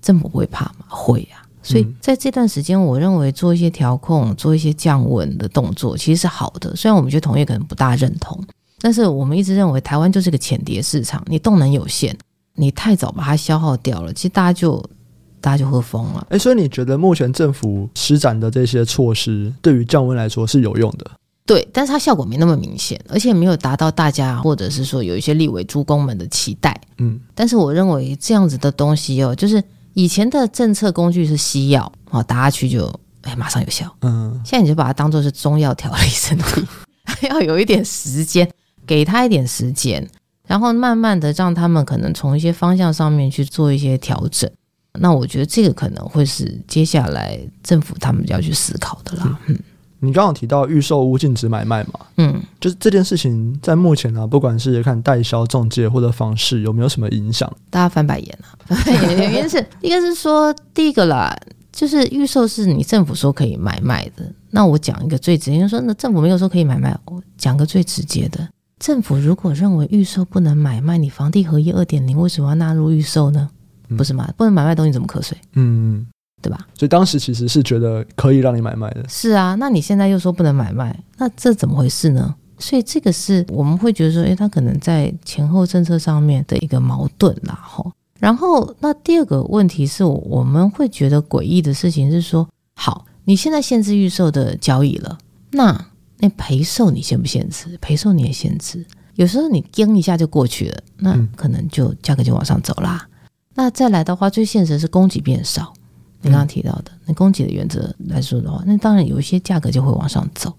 [0.01, 0.85] 政府不会怕吗？
[0.87, 6.75] 会呀、啊，所以在这段时间，我认为做一些调控、做一些降温的动作，其实是好的。
[6.75, 8.39] 虽然我们觉得同业可能不大认同，
[8.79, 12.15] 但是我们一直认为台湾就是个浅碟市场，你动能有限，
[12.53, 14.83] 你太早把它消耗掉了，其实大家就
[15.41, 16.27] 大家就会疯了。
[16.29, 21.09] 哎，所以你觉得目前政府施展的这些措施，对于降温来说是有用的？
[21.47, 26.79] 对，但是它效果没那么明显，而且没有达到大家或者是说有一些立委诸公们的期待。
[26.97, 29.63] 嗯，但是我认为这样子的东西哦，就是
[29.95, 32.87] 以前的政策工具是西药，哦，打下去就
[33.21, 33.91] 哎马上有效。
[34.01, 36.63] 嗯，现在你就把它当做是中药调理身体，
[37.27, 38.47] 要有一点时间，
[38.85, 40.07] 给他一点时间，
[40.45, 44.47] 然后慢慢的让他们可能从一些方向上面去做一些调整。
[44.99, 49.39] 那我觉得这个可能会是接下来政府他们要去思考的啦。
[49.47, 49.57] 嗯。
[50.05, 51.99] 你刚刚提到预售屋禁止买卖嘛？
[52.17, 57.51] 嗯，就是这件事情在目前啊，不管是看代销中介或者房市，有没有什么影响？
[57.69, 58.53] 大家翻白眼啊！
[59.17, 61.35] 原因是一个是说第一个啦，
[61.71, 64.23] 就是预售是你政府说可以买卖的。
[64.51, 68.47] 那我讲一个最直接，就是说那政府没有说可以买卖，我讲个最直接的，
[68.79, 73.49] 政府如果认为预售不能买卖，你房地合一二点零为什么要纳入预售呢？
[73.97, 74.27] 不是吗？
[74.35, 75.37] 不能买卖东西怎么课税？
[75.53, 76.07] 嗯。
[76.45, 76.67] 对吧？
[76.75, 79.03] 所以当时其实是觉得可以让你买卖的。
[79.09, 82.35] 是啊，那你现在又说不能买卖，那这怎么回事呢？
[82.59, 87.59] 所以这个是我们会觉得说，诶，他可能在前后政策上面的一个矛盾啦。
[87.63, 95.17] 吼，然后那第二个问题是，我们会觉得诡异的事情是说，好，你现在限制预售的交易了，
[95.51, 95.85] 那
[96.19, 97.77] 那陪售你限不限制？
[97.81, 103.07] 陪售你也限制，有时候你惊一下就过去了，那可能就价格就往上走啦。
[103.57, 105.73] 那再来的话，最现实是供给变少。
[106.21, 110.53] 你刚刚提到的，那供给的原则来说的话，那当然有一些价格就会往上走，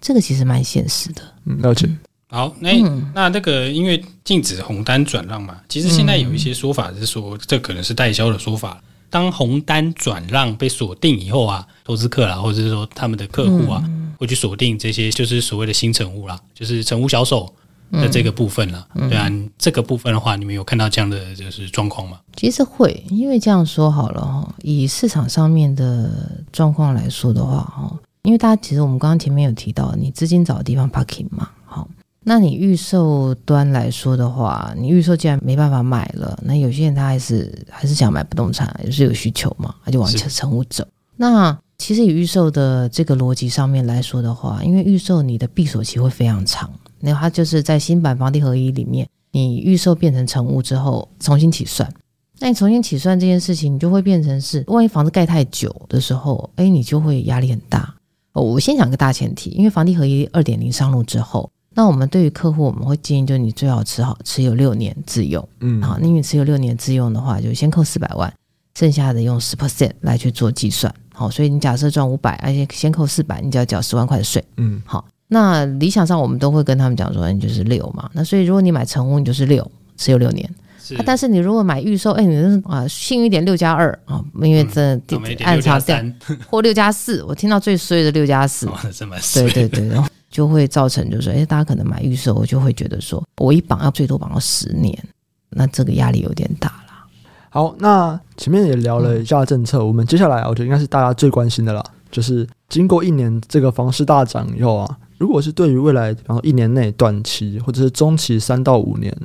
[0.00, 1.22] 这个其实蛮现实的。
[1.44, 1.88] 嗯，了解。
[2.28, 8.82] 好，那、嗯、那那个因为禁止红单转让嘛，其实现在有一些说法是说，这可能是代销的说法。
[9.10, 17.54] 当红单转让被锁定以后啊，投资客啦，或者是说他们的客户啊，嗯、会去锁定这些就是所谓的新成屋啦，就是成屋销售。
[17.92, 22.18] 的这个部分了，嗯、对啊，这个部分的话，你们有看到这样的就是状况吗？
[22.36, 31.86] 其实会，因为这样说好了哈，以市场上面的状况来说的话哈，因为大家其实我们刚刚前面有提到，你资金找的地方 parking 嘛，好，
[32.24, 40.82] 那你预售端来说的话，你预售既然没办法买了，那有些人他还是还是想买不动产，也是有需求嘛，他就往成屋走。
[41.16, 46.70] 那其实以预售的这个逻辑上面来说的话，因为预售你的闭锁期会非常长。
[47.02, 51.92] 那它就是在新版房地合一里面，你预售变成成屋之后重新起算，
[52.38, 57.94] 那你重新起算这件事情，你就会变成是，万一房子盖太久的时候，哎，你就会压力很大。
[58.32, 68.32] 哦，我先讲个大前提，因为房地合一二点零上路之后，那我们对于客户，我们会建议，就是你最好持好持有六年自用，嗯，好，那因为持有六年自用的话，就先扣四百万，
[68.74, 75.04] 剩下的用十 percent 来去做计算，好，所以你假设赚五百，而且先扣四百，你就要缴十万块的税，嗯，好。
[75.32, 78.08] 那理想上，我们都会跟他们讲说，你就是六嘛。
[78.12, 79.66] 那所以，如果你买成屋，你就是六，
[79.96, 80.46] 持有六年。
[80.78, 81.02] 是、啊。
[81.06, 85.00] 但是你如果买预售，哎，你是啊，幸运一点六加二啊，因为这
[85.42, 86.14] 暗差三
[86.50, 88.68] 或六加四，我听到最衰的六加四，
[89.32, 95.02] 对对对，然后就会造成就是说，哎，大家可能买预售，我就会觉得说我一绑要最多绑到十年，
[95.48, 97.06] 那这个压力有点大啦。
[97.48, 104.98] 好，那前面也聊了一下政策，嗯、我们接下来我觉得应该是大家最关心的了，就是经过一年这个房市大涨以后啊。
[105.22, 109.16] 如果是对于未来，比方说一年内短期或者是中期三到五年，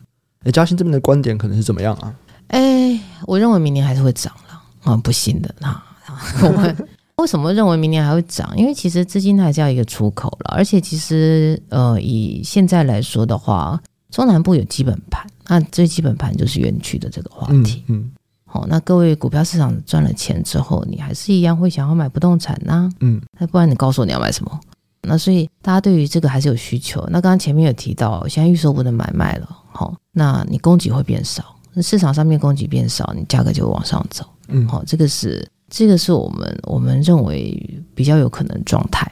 [0.44, 2.14] 哎，嘉兴这边的观点可能是怎么样啊？
[2.50, 5.84] 哎，我认为明年还是会涨了嗯，不行的啊。
[6.44, 8.56] 我们为什么认为明年还会涨？
[8.56, 13.82] 因为其实资金还是要一个出口了，而且其实呃，以现在来说的话，
[14.12, 17.84] 中南部有基本盘，那最基本盘就是园区的这个话题。
[17.88, 18.12] 嗯，
[18.46, 22.90] 好、嗯哦，那各位股票市场赚了钱之后，你还是一样会想要买不动产呐、啊？
[23.00, 24.60] 嗯，那不然你告诉我你要买什么？
[25.08, 27.02] 那所以大家对于这个还是有需求。
[27.10, 31.44] 那刚刚前面有提到，现在预售不能买卖了，好，那你供给会变少，
[31.74, 39.12] 那市场上面供给变少，你价格就会往上走，嗯，好，这个是这个是我们我们认为比较有可能状态。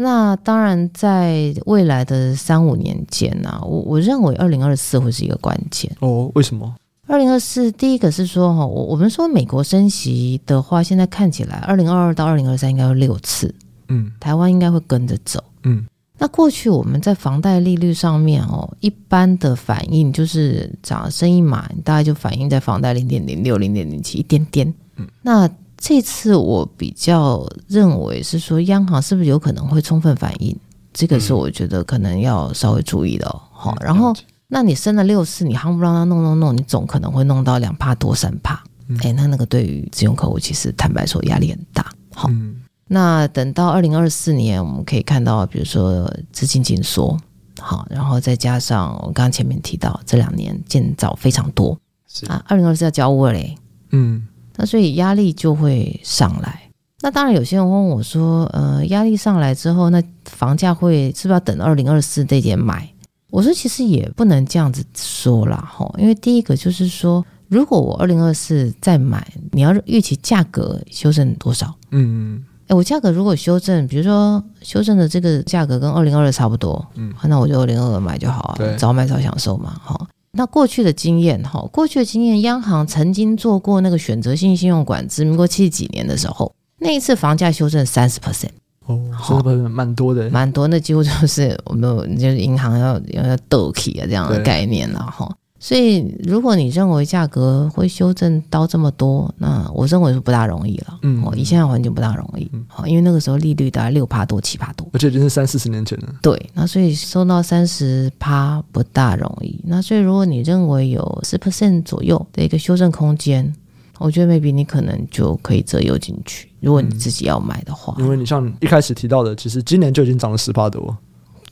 [0.00, 6.30] 那当然，在未来的三五年间呢、啊，我我认为二零二四会是一个关键哦。
[6.34, 6.72] 为什么？
[7.08, 13.52] 二零二四第一个是说哈，我我们说美国升息的话，现在看起来二零二二到二零二三应该有六次。
[13.88, 15.42] 嗯，台湾应该会跟着走。
[15.64, 15.84] 嗯，
[16.18, 24.72] 那过去我们在房贷利率上面哦，一般的反应就是涨升一码，大概就反映在房贷零点零六、零点零七一点点。
[24.96, 30.56] 嗯，那这次我比较认为是说，央行是不是有可能会充分反应？
[30.92, 33.40] 这个是我觉得可能要稍微注意的哦。
[33.52, 34.12] 好，然后
[34.48, 38.64] 那你升了六次，你夯不啷当弄弄弄，你总可能会弄到两帕多三帕。
[39.02, 41.86] 哎、嗯，那那个对于自用客户其实坦白说压力很大。
[42.12, 42.56] 好，嗯、
[42.88, 47.16] 那等到二零二四年，我们可以看到，比如说资金紧缩，
[47.60, 53.54] 好，然后再加上我刚刚前面提到这两年建造非常多，是啊，二零二四要交屋了嘞，
[53.90, 56.62] 嗯，那所以压力就会上来。
[57.00, 62.92] 那当然，有些人问我说：“呃，压力上来之后，那房价会是不是要等二零二四这点买？”
[63.30, 71.72] 我说：“其实也不能这样子说啦，哈，因为第一个就是说，如果我二零二四再买，你要预期价格修正多少？
[71.92, 80.06] 嗯嗯，哎，我价格如果修正，比如说修正的这个价格跟二零二二差不多，嗯，那我就二零二二买就好啊，对早买早享受嘛，哈。
[80.32, 86.52] 那过去的经验，哈，过去的经验，央行曾经做过那个选择性信用管制，民国七十几年的时候。
[86.78, 88.50] 那一次房价修正三十 percent
[88.86, 95.26] 哦，三十 percent 蛮多的，蛮多，那几乎就是我们就是银行要要要斗气啊这样的概念了哈。
[95.60, 100.98] 所以如果你认为价格会修正到这么多，那我认为是不大容易了。
[101.02, 106.14] 嗯，以现在环境不大容易，好，因为那个时候利率大概六趴多七趴多，而且已经是三四十年前了。
[106.22, 109.60] 对，那所以收到三十趴不大容易。
[109.64, 113.52] 那所以如果你认为有十 percent 左右的一个修正空间。
[114.00, 120.96] 我觉得 maybe 你可能就可以择优进去，如果你自己要买的话，嗯，因为你像一开始提到的，其实今年就已经涨了十趴多。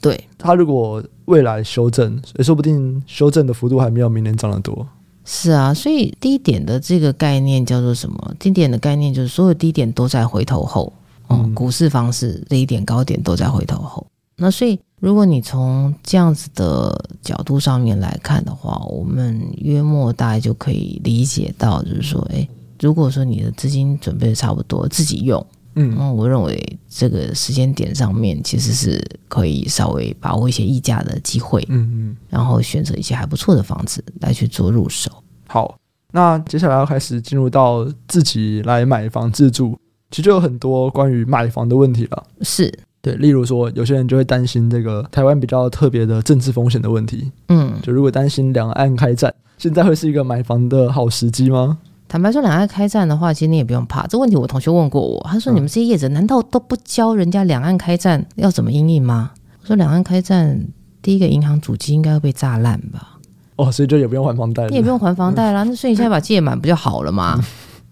[0.00, 4.86] 对，它如果未来修正，也说不定修正的幅度还没有明年涨得多。
[5.24, 8.34] 是啊，所以低点的这个概念叫做什么？
[8.38, 10.92] 低点的概念就是所有低点都在回头后，
[11.28, 14.06] 嗯，嗯，股市方式低点高点都在回头后。
[14.36, 22.46] 那所以，如果你从这样子的角度上面来看的话，我们约莫大概就可以理解到，就是说，诶，
[22.78, 25.44] 如果说你的资金准备的差不多，自己用，
[25.76, 35.10] 嗯，那我认为这个时间点上面其实是可以稍微把握一些溢价的机会，嗯嗯，然后选择一些还不错的房子来去做入手。
[35.46, 35.76] 好，
[36.12, 39.78] 那接下来要开始进入到自己来买房自住，
[40.10, 42.72] 其实就有很多关于买房的问题了，是。
[43.02, 47.30] 对，例如说，有些人就会担心这个台湾比较特别的政治风险的问题。
[47.46, 51.78] 嗯，就如果担心两岸开战，现在会是一个买房的好时机吗？
[52.08, 54.06] 坦白说，两岸开战的话，其实你也不用怕。
[54.06, 60.66] 这问题我同学问过我，他说：“你们这些业者难道都不教人家两岸开战要怎么应应吗？”我说：“两岸开战，
[61.02, 63.18] 第一个银行主机应该会被炸烂吧？
[63.56, 65.62] 哦，所以就也不用还房贷，你也不用还房贷啦。
[65.68, 67.40] 那所以你现在把借满不就好了吗？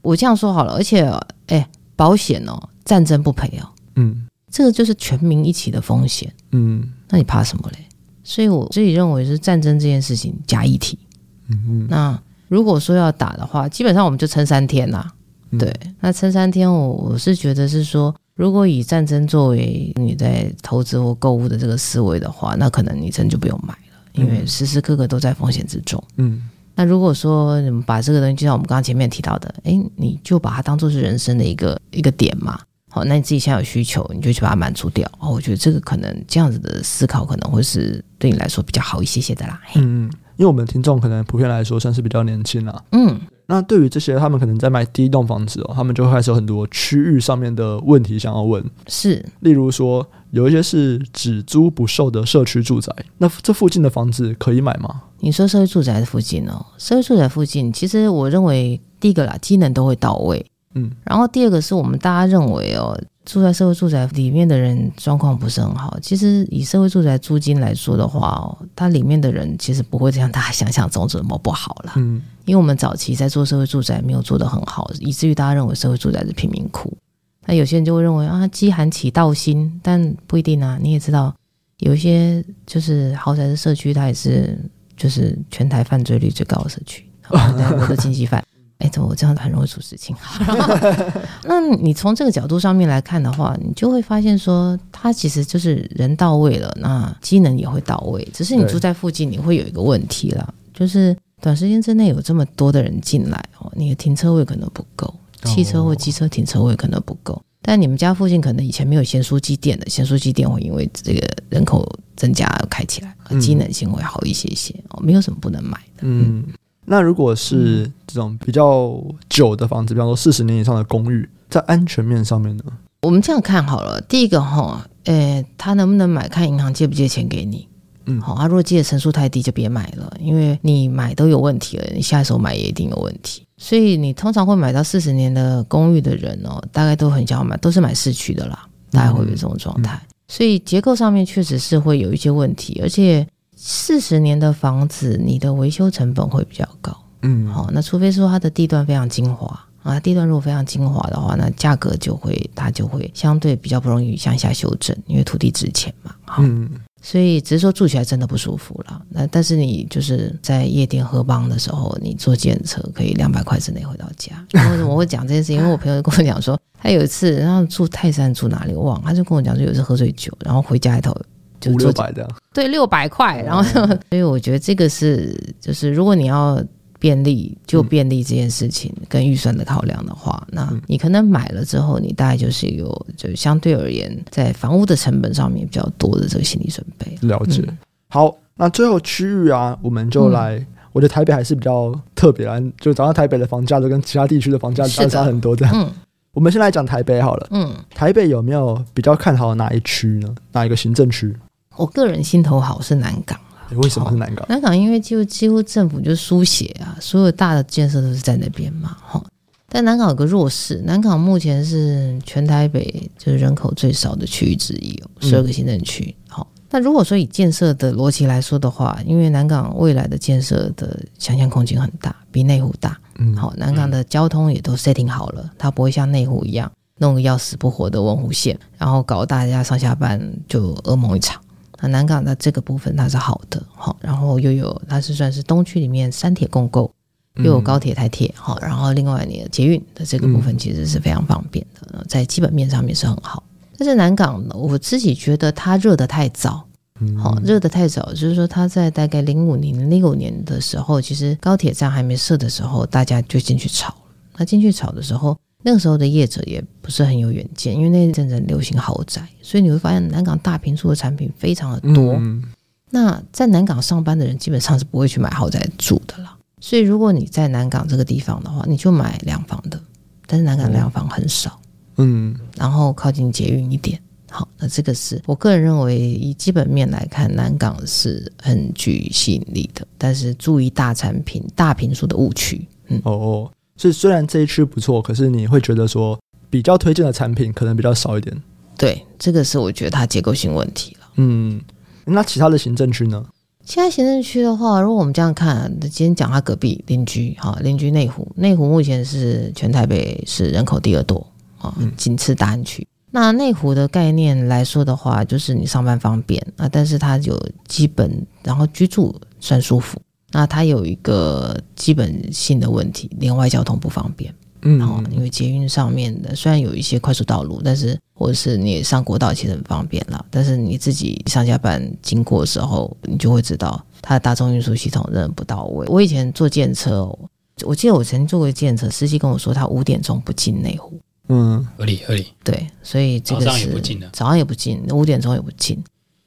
[0.02, 1.10] 我这样说好了，而且，
[1.46, 3.68] 哎，保险哦，战争不赔哦。
[3.96, 7.78] 嗯。”这个就是全民一起的风险，嗯，那你怕什么嘞？
[8.22, 10.96] 所以我自己认为是战争这件事情假议题，
[11.48, 11.86] 嗯嗯。
[11.90, 12.16] 那
[12.54, 15.12] 如果说要打的话，基本上我们就撑三天啦、啊，
[15.50, 15.74] 嗯、对。
[15.98, 26.48] 那撑三天我，我我是觉得是说，如果以战争作为你在投资或购物的这个思维的话，那可能你真就不用买了，因为时时刻刻都在风险之中，嗯。
[26.76, 32.60] 那如果说你们把这个东西，就像我们刚刚前面提到的，哎，你就把它当做是人生的一个一个点嘛。
[32.88, 35.10] 好，那你自己现在有需求，你就去把它满足掉。
[35.18, 39.60] 哦，我觉得这个可能这样子的思考，可能会是对你来说比较好一些些的啦。
[39.74, 42.82] 嗯，因为我们听众可能普遍来说算是比较年轻啦。
[42.92, 48.64] 嗯，那对于这些他们可能在买第一栋房子哦，他们就会开始有很多区域上面的问题想要问。
[48.86, 55.02] 是，例如说有一些是只租不售的社区住宅，那这附近的房子可以买吗？
[55.20, 60.44] 你说社区住宅的附近哦，社区住宅附近，其实我认为第一个啦，机能都会到位。
[60.74, 65.98] 嗯，然后第二个是我们大家认为哦，住在社会住宅里面的人状况不是很好。
[66.00, 71.92] 其实以社会住宅租金来说的话哦，它里面的人其实不会像大家想象中这么不好了。
[71.96, 76.92] 嗯，因为我们早期在做社会住宅没有做得很好，以至于大家认为社会住宅是贫民窟。
[77.46, 80.78] 那有些人就会认为啊，饥寒起盗心，但不一定啊。
[80.80, 81.34] 你也知道，
[81.78, 84.58] 有一些就是豪宅的社区，它也是
[84.96, 88.44] 就是全台犯罪率最高的社区，很多 的经济犯。
[88.78, 90.14] 哎，怎么我这样子很容易出事情？
[91.44, 98.26] 那你从这个角度上面来看的话，你就会发现说，它其实就是人到位了，那机能也会到位。
[98.34, 107.34] 只是你住在附近，你会有一个问题啦，就是短时间之内有这么多的人进来哦，你的停车位可能不够，汽车或机车停车位可能不够。
[107.34, 116.44] 哦、但你们家附近可能以前没有咸酥鸡店的，咸酥鸡店会因为这个人口增加而开起来，机能性会好一些些哦，没有什么不能买的，嗯。
[116.86, 122.64] 嗯那如果是这种比较久的房子，比方说四十年以上的公寓，在安全面上面呢？
[123.00, 127.66] 我们这样看好了，第一个哈，诶，他能不能买，看银行借不借钱给你。
[128.04, 133.46] 嗯，好，他如果借的成数太低，就别买了，因为你买都有问题了，你下一手买也一定有问题。
[133.56, 139.94] 所以你通常会买到四十年的公寓的人哦，大概都很想要买，都是买市区的啦，大概会有这种状态。
[139.96, 143.26] 嗯嗯、所以结构上面确实是会有一些问题，而且。
[143.66, 146.94] 四十年的房子，你的维修成本会比较高。
[147.22, 156.14] 嗯，好，那除非说它的地段非常精华啊，地段如果非常精华的话，那价格就会它就会相对比较不容易向下修正，因为土地值钱嘛。
[156.26, 156.68] 好，嗯，
[157.00, 159.00] 所以只是说住起来真的不舒服了。
[159.08, 164.46] 那但是你就是在夜店喝帮的时候，你坐计程车可以两百块之内回到家。
[164.52, 165.56] 为什么我会讲这件事情？
[165.56, 171.18] 因为我朋友跟我讲说，他有一次然后住泰山住哪里我忘了，他就跟我讲说有一次喝醉酒，然后回家里头。
[171.70, 173.40] 就五六百的，对，六百块。
[173.42, 173.62] 然后，
[174.10, 176.62] 所以我觉得这个是，就是如果你要
[176.98, 187.16] 便利，就便利这件事情跟预算的考量的话，那你可能买了之后，你大概就是有，就相对而言，在房屋的成本上面比较多的这个心理准备。
[187.26, 187.62] 了解。
[188.08, 195.74] 好，那最后区域啊，我们就来，我觉得台北还是比较特别啊，就早上台北的房价都跟其他地区的房价相差很多这样。
[195.76, 195.92] 嗯，
[196.32, 197.46] 我们先来讲台北好了。
[197.50, 200.34] 嗯，台北有没有比较看好哪一区呢？
[200.52, 201.36] 哪一个行政区？
[201.76, 203.38] 我个人心头好是南港，
[203.76, 204.46] 为什么是南港？
[204.48, 209.22] 南港因为就几乎政府就输血啊，所有大的建设都是在那边嘛，哈。
[209.68, 216.14] 但南港有个弱势，南港目前是全台北就是人口最少的区域之一哦，十二个行政区。
[216.28, 222.96] 好，那如果说以建设的逻辑来说的话，因为南港未来的建设的想象空间很大，比内湖大。
[223.18, 231.40] 嗯，好，南港的交通也都 setting 好了，它不会像内湖一样弄个要死不活的文湖线，然后搞大家上下班就噩梦一场。
[231.84, 236.90] 那南港的这个部分它是好的，好，然后又有它是算是东区里面三铁共构，
[237.36, 243.42] 又有高铁、台铁，好，然后另外你的捷运的这个部分其实是非常方便的，在基本面上面是很好。
[243.76, 246.64] 但是南港呢，我自己觉得它热得太早，
[247.22, 253.96] 好，热得太早，就是说它在大概零五年、零六年的时候，其实高铁站还没设的时候，大家就进去炒了。
[254.38, 255.36] 那进去炒的时候。
[255.66, 262.12] 那个时候的业者也不是很有远见，因为那阵子流行豪宅，所以你会发现南港大平数的产品非常的多。
[262.16, 262.44] 嗯、
[262.90, 266.36] 那在南港上班的人基本上是不会去买豪宅住的了。
[266.60, 269.80] 所以如果你在南港这个地方的话，你就买两房的。
[270.26, 271.58] 但是南港两房很少，
[271.96, 273.98] 嗯，然后靠近捷运一点。
[274.30, 279.86] 好，那这个是我个人认为以基本面来看，南港是很具吸引力的。
[279.96, 282.68] 但是注意大产品、大平数的误区。
[282.88, 283.50] 嗯，哦。
[283.50, 283.50] 所
[283.88, 286.18] 以虽然这一区不错，可是你会觉得说
[286.48, 288.36] 比较推荐的产品可能比较少一点。
[288.76, 291.06] 对，这个是我觉得它结构性问题了。
[291.16, 291.60] 嗯，
[292.04, 293.24] 那其他的行政区呢？
[293.64, 301.26] 其他行政区的话，如果我们这样看，今天讲它隔壁邻居，哈，邻居内湖，内湖目前是全台北市人口第二多
[301.58, 302.82] 啊，仅次大安区。
[302.82, 309.98] 嗯、那内湖的概念来说的话，就是你上班方便啊，但是它有基本，然后居住算舒服。
[310.34, 314.34] 那它有一个基本性的问题，连外交通不方便。
[314.66, 325.86] 嗯，然后因为捷运上面的虽然有一些快速道路，但是或者是你上国道其实很方便了，但是你自己上下班经过的时候，你就会知道它的大众运输系统仍然不到位。
[325.88, 327.06] 我以前坐电车，
[327.62, 330.98] 我记得我曾经坐过电车，司机跟我说他五点钟不进内湖。
[331.28, 332.26] 嗯，合理合理。
[332.42, 335.82] 对，所以这个是早上也不进的，早上也不进，五点钟也不进。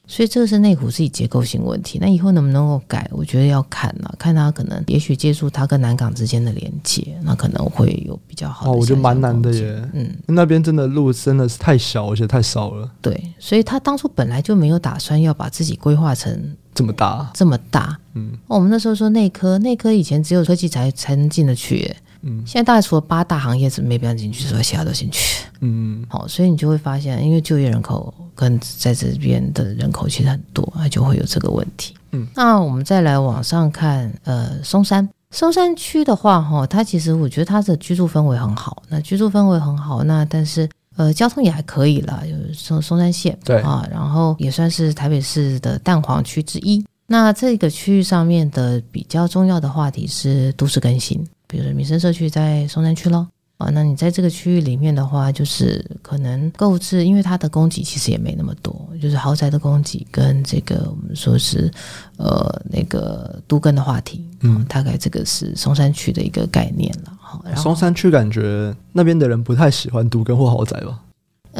[0.08, 3.08] 所以这个是内湖自己结构性问题，那以后能不能够改？
[3.12, 8.72] 我觉得要看啊，看他可能也许借助他跟南港之间的连接，那可能会有比较好的。
[8.72, 12.90] 哦，我觉得蛮难的耶，嗯，那边真的路真的是太小，而且太少了。
[13.02, 18.00] 对，所以他当初本来就没有打算要把自己规划成这么大，这么大。
[18.14, 21.98] 嗯，哦，我们那时候说内科，内科以前只有科技才才能进得去耶。
[22.22, 25.46] 嗯，现在大概除了八大行业是没办法进去，之外其他都进去。
[25.62, 31.96] 嗯，好，所以你就会发现，因为就业人口跟在这边的人口其实很多，那就会有这个问题。
[32.12, 38.84] 嗯，那我们再来往上看，呃，松山，松山区的话，哈，它其实我觉得它的居住氛围很好。
[38.88, 46.84] 那居住氛围很好，那但是呃，交通也还可以啦，就是松松山线，对啊，然后也算是台北市的蛋黄区之一。
[47.08, 51.26] 那这个区域上面的比较重要的话题是都市更新。
[51.48, 53.28] 比如说民生社区在松山区咯，
[53.58, 61.72] 啊，那你在这个区域里面的话，就是可能购置，因为它的供给其实也没那么多，就是豪宅的供给跟这个我们说是
[62.18, 67.18] 呃那个都更的话题，嗯，大概这个是松山区的一个概念了。
[67.20, 71.00] 好，松山区感觉那边的人不太喜欢都更或豪宅吧？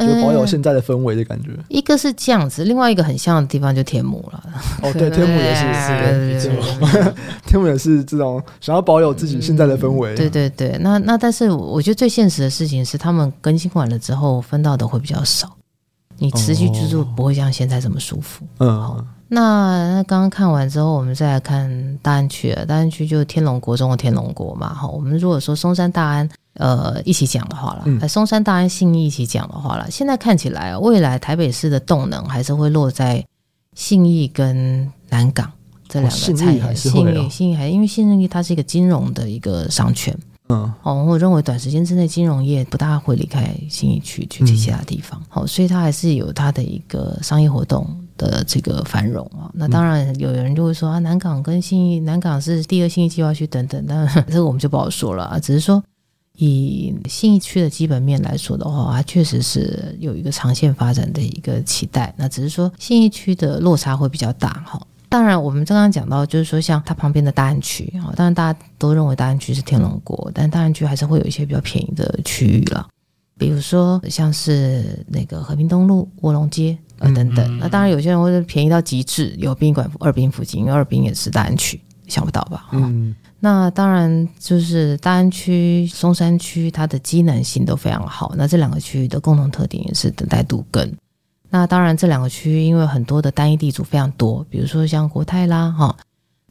[0.06, 1.64] 就保有现在的氛围的感觉、嗯。
[1.68, 4.42] 一个是这样子，另外一个很像的地方就天母了。
[4.82, 7.14] 哦，对， 天母也是，是没错。
[7.46, 10.16] 天母也是这种想要保有自己现在的氛围、嗯。
[10.16, 15.50] 对对对，那那但是我觉得最现实的事情是，他们更新完了之后分到的会比较少，
[16.16, 18.44] 你持续居住不会像现在这么舒服。
[18.58, 19.04] 嗯、好。
[19.30, 22.64] 那那刚刚看完之后，我们再来看大安区了。
[22.64, 24.72] 大安区就天龙国中的天龙国嘛。
[24.72, 26.26] 好，我们如果说松山大安。
[26.58, 29.88] 呃，一起讲的话了，嗯、松山、大安、信义一起讲的话了。
[29.90, 33.24] 现在看起来，未来台北市的动能还是会落在
[33.74, 35.50] 信义跟南港
[35.88, 40.12] 这两个产业，哦、信义信义还因为信义它是一个金融的一个商圈，
[40.48, 49.48] 嗯，哦，我认为短时间之内金融业不大会离开信义区去其他地方，好、嗯哦，所以它还是有它的一个商业活动的这个繁荣啊。
[49.54, 55.80] 那当然有人就会说啊，南港跟信义，南港是第二信义计划区等等，但这个我们就不好说了啊，只是说。
[56.38, 62.14] 以信义区的基本面来说的话，它确实是有一个长线发展的一个期待。
[62.16, 64.80] 那只是说信义区的落差会比较大哈。
[65.08, 72.86] 当然，我们刚刚讲到，就是说像它旁边的大安区啊，当然大家都认为大安区是天龙国，但大安区还是会有一些比较便宜的区域了。
[73.36, 77.58] 比如说像是那个和平东路、卧龙街啊等等。
[77.58, 82.66] 那当然有些人会便宜到极致，有宾馆二滨附近，因为二滨也是大安区，想不到吧？
[82.72, 83.14] 嗯。
[83.40, 88.34] 那当然就是大安区、松山区，它的机能性都非常好。
[88.36, 90.92] 那这两个区域的共同特点也是等待度更。
[91.48, 95.96] 那当然这两个区域因为很多的单一地主非常多，比如说像国泰啦，哈，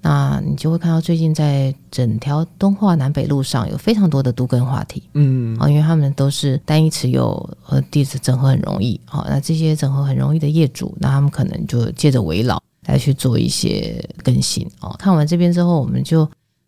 [0.02, 14.66] 那你就会看到最近在整条东化南北路上有非常多的都更话题，嗯，啊，因为他们都是单一持有和地址整合很容易，好，那这些整合很容易的业主，那他们可能就借着围绕来去做一些更新。
[14.80, 16.26] 哦，看完这边之后，我们就。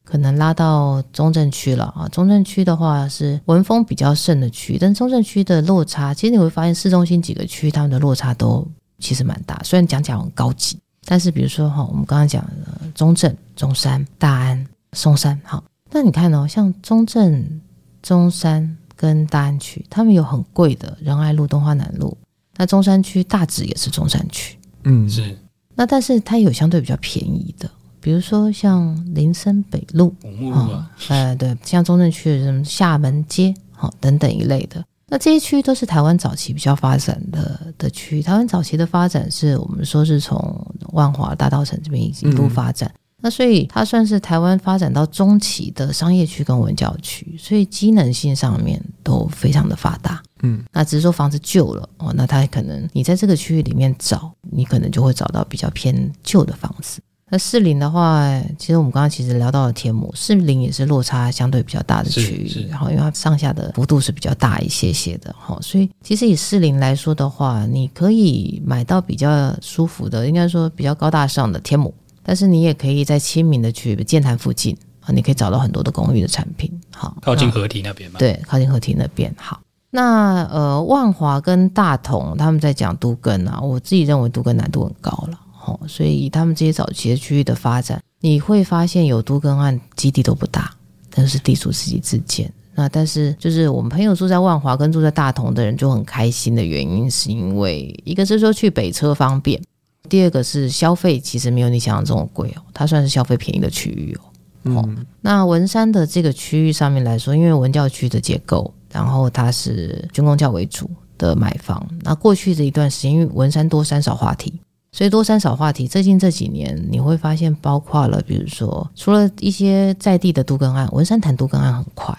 [0.10, 9.62] 可能拉到中正区了啊，中正区的话是文风比较盛的区，但中正区的落差，其实你会发现市中心几个区他们的落差都其实蛮大。
[9.64, 17.62] 虽然讲起来很高级，但是比如说哈，我们刚刚讲的中正、中山、大安、松山，好，那你看哦，像中正、
[18.02, 22.18] 中山跟大安区，他们有很贵的仁爱路、东华南路，
[22.58, 25.38] 那中山区大直也是中山区，嗯，是，
[25.76, 27.70] 那但是它有相对比较便宜的。
[28.02, 30.16] 比如说像林森北路，
[30.54, 38.22] 啊，呃，对，像中正区的什么厦门街，好等等一类的，那这些区都是台湾早期比较发展的的区域。
[38.22, 50.22] 台湾早期的发展是我们说是从万华大道城这边一路发展，嗯、那所以它算是台湾发展到中期的商业区跟文教区，所以机能性上面都非常的发达。
[50.42, 57.02] 嗯，那只是说房子旧了哦，那它可能你在这个区域里面找，你可能就会找到比较偏旧的房子。
[57.32, 58.28] 那士林的话，
[58.58, 79.62] 其实我们刚刚其实聊到了天母，士林也是落差相对比较大的区域，然后因为它上下的幅度是比较大一些些的，哈，所以其实以士林来说的话，你可以买到比较舒服的，应该说比较高大上的天母，但是你也可以在亲民的区域，剑潭附近啊，你可以找到很多的公寓的产品，好，靠近河堤那边嘛，对，靠近河堤那边，好，
[79.92, 85.40] 那呃万华跟大同他们在讲都更啊，我自己认为都更难度很高了。
[85.88, 90.72] 所以他们这些早期的区域的发展，你会发现有都更案基地都不大，
[91.10, 92.52] 但是地主自己自建。
[92.76, 99.62] 那但是就是我们朋友住在万华跟住在大同的人就很开心的原因，是因为一个是说去北车方便，
[100.08, 104.24] 第二个是消费其实没有你想象这么贵哦，它算是消费便宜的区域哦。
[104.64, 111.86] 嗯，那文山的这个区域上面来说，因为文教区的结构，然后它是军工教为主的买房。
[112.02, 114.54] 那过去的一段时间，因为文山多山少话题。
[114.92, 122.18] 所以多三少话题，最近这几年你会发现，包括了比如说，除了一些在地的都更案，文山谈都更案很快，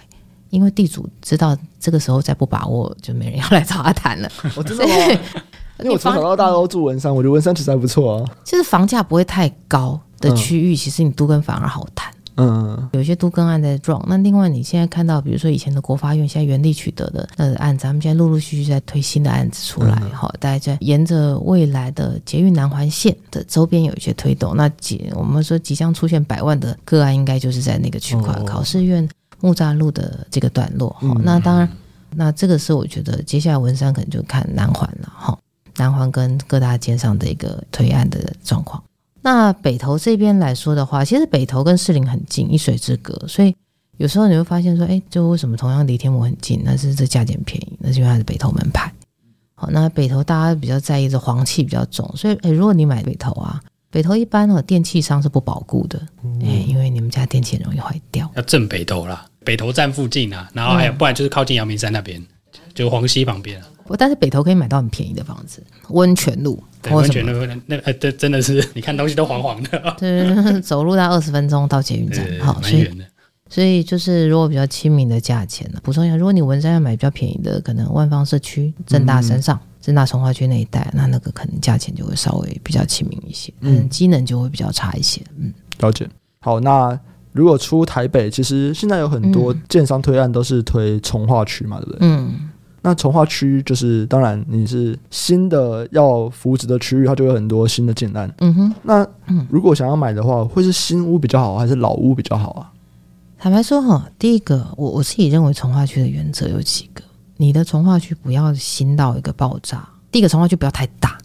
[0.49, 4.29] 因为地主知道这个时候再不把握，就没人要来找他谈了。
[4.55, 4.85] 我知道，
[5.79, 8.25] 因为我从小到大都住文山，我觉得文山其实还不错啊。
[8.45, 12.11] 其实房价不会太高的区域，其实你都更反而好谈。
[12.37, 14.03] 嗯，有一些都更案在撞。
[14.07, 24.55] 那另外，你现在看到，比如说以前的国发院，现在原地取得的呃案子，咱们现在陆陆续续在推新的案子出来，好、嗯，大家在沿着未来的捷运南环线的周边有一些推动。
[24.55, 29.07] 那即我们说即将出现百万的个案，应该就是在那个区块，考试院
[29.39, 30.89] 木栅路的这个段落。
[30.91, 31.69] 哈、嗯，那当然，
[32.15, 35.37] 那这个是我觉得接下来文山可能就看南环了，哈，
[35.77, 38.81] 南环跟各大街上的一个推案的状况。
[39.21, 43.55] 那北投这边来说的话，其实北投跟士林很近，一水之隔，所以
[43.97, 48.91] 有时候你会发现说，哎，就为什么同样离天母很近，但是这价钱便宜，那是因为它是北投门牌。
[49.53, 53.61] 好，那北投大家比较在意的黄气比较重，所以哎，如果你买北投啊，
[53.91, 56.01] 北投一般哦，电器商是不保固的，
[56.41, 58.27] 哎，因为你们家电器很容易坏掉。
[58.35, 62.27] 要正北投啦，北投站附近啊，然后还有不然就是靠近阳明山那边，嗯、
[62.73, 63.67] 就黄溪旁边啊。
[63.97, 66.61] 但是北投可以买到很便宜的房子，温泉路。
[66.89, 69.95] 温泉路那那真的是你看东西都黄黄的。
[69.99, 72.89] 对，走路大概二十分钟到捷运站，好，所以
[73.47, 85.21] 所以就是如果比较亲民的价钱呢，补充一下，如果你文山要买比较便宜的，可能万方社区、正大山上、正大从化区那一带，那那个可能价钱就会稍微比较亲民一些，嗯，机能就会比较差一些。
[85.37, 86.09] 嗯，了解。
[86.39, 86.99] 好，那
[87.31, 91.99] 如果出台北，其实现在有很多建商推案都是推从化区嘛，对不对？
[92.01, 92.49] 嗯。
[92.83, 98.33] 那从化区就是，当然你是新的要扶植的区域，它就有很多新的建案。
[98.39, 99.07] 嗯哼，那
[99.49, 102.71] 如果想要买的话，会是新屋比较好，还是老屋比较好啊？
[103.37, 107.03] 坦白说哈，第一个，我我自己认为从化区的原则有几个，
[107.37, 109.87] 你的从化区不要新到一个爆炸。
[110.11, 111.17] 第一个从化区不要太大，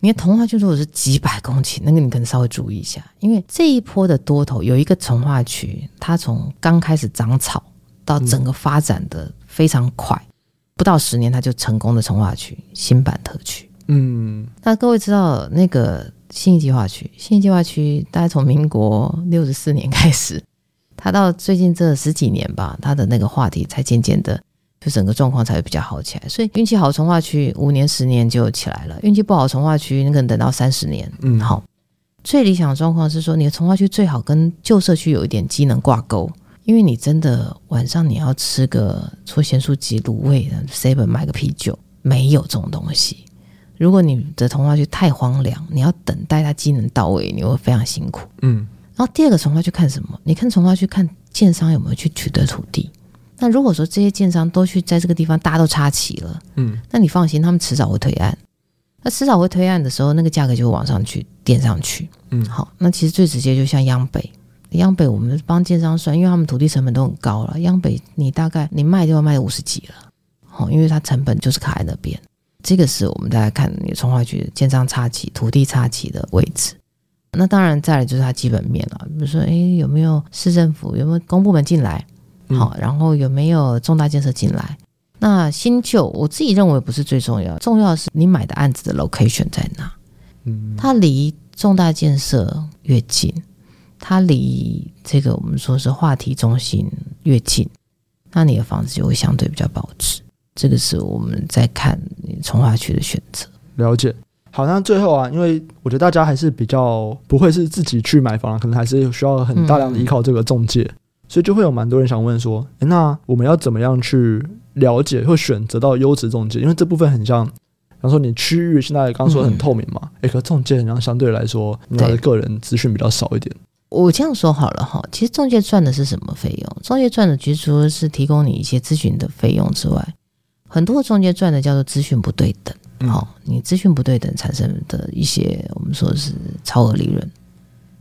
[0.00, 7.62] 你的从化区如果是几百公顷，那个你可能稍微注意一下，因为这一波的多头有一个从化区，它从刚开始长草
[8.04, 10.16] 到整个发展的非常快。
[10.16, 10.29] 嗯
[10.80, 13.68] 不到十年，他就成功的从化区新版特区。
[13.88, 20.42] 嗯，那各位知道那个新义计划区，新义计划区大概从民国六十四年开始，
[20.96, 24.42] 他到最近这十几年吧，他的那个话题才渐渐的，
[24.80, 26.26] 就整个状况才会比较好起来。
[26.30, 31.12] 所以运气好，从化区五年十年就起来了；运气不好，从化区你可能等到三十年。
[31.20, 31.62] 嗯，好，
[32.24, 36.30] 最理想的状况是说，你的从化区最好跟旧社区有一点机能挂钩。
[36.70, 43.24] 因为你真的晚上你要吃个粗咸酥鸡、卤味的，seven 买个啤酒，没有这种东西。
[43.76, 48.20] 如果你的重划区太荒凉，你要等待它机能到位，你会非常辛苦。
[48.42, 48.68] 嗯。
[48.94, 50.16] 然后第二个从化区看什么？
[50.22, 52.88] 你看从化区看建商有没有去取得土地。
[53.38, 58.38] 那如果说这些建商都去在这个地方，大家都插旗了，嗯，那你放心，他们迟早会推案。
[59.02, 62.08] 那迟早会推案的时候，那个价格就会往上去垫上去。
[62.30, 64.30] 嗯，好，那其实最直接就像央北。
[64.78, 67.58] 央北，我们帮建商算，因为他们土地成本都很高了。
[67.60, 69.94] 央北，你大概你卖就要卖五十几了，
[70.46, 72.18] 好，因为它成本就是卡在那边。
[72.62, 76.74] 这个是我们大家看你从化区建商差旗、土地差旗的位置。
[77.32, 82.04] 那当然，再来就是它基本面了，比如说，哎，有没有市政府，有没有公部门进来？
[82.48, 84.76] 好，然后有没有重大建设进来？
[85.20, 89.92] 那新旧，我自己认为不是最重要，重要的是你买的案子的 location 在哪？
[90.44, 93.32] 嗯，它离重大建设越近。
[94.00, 96.90] 它离这个我们说是话题中心
[97.22, 97.68] 越近，
[98.32, 100.22] 那你的房子就会相对比较保值。
[100.54, 103.46] 这个是我们在看你从化区的选择。
[103.76, 104.14] 了解。
[104.50, 110.96] 好，那最后啊，因为我觉得大家还是比较不会是自己去买房，可能还是需要很大量的依靠这个中介，嗯、
[111.28, 114.44] 所以就会有蛮多人想问说，诶，那我们要怎么样去
[114.74, 116.58] 了解或选择到优质中介？
[116.60, 117.52] 因为这部分很像，比
[118.00, 123.54] 方说你区域现在刚刚说很透明嘛，诶、嗯，可中介好像相对来说，你的个人资讯比较少一点。
[123.90, 126.76] 我这样说好了哈，其实中介赚的是什么费用？
[126.82, 130.14] 中介赚的其实除了是提供你一些咨询的费用之外，
[130.68, 132.74] 很多中介赚的叫做资讯不对等。
[133.10, 136.32] 好、嗯，你资讯不对等产生的一些我们说是
[136.62, 137.30] 超额利润。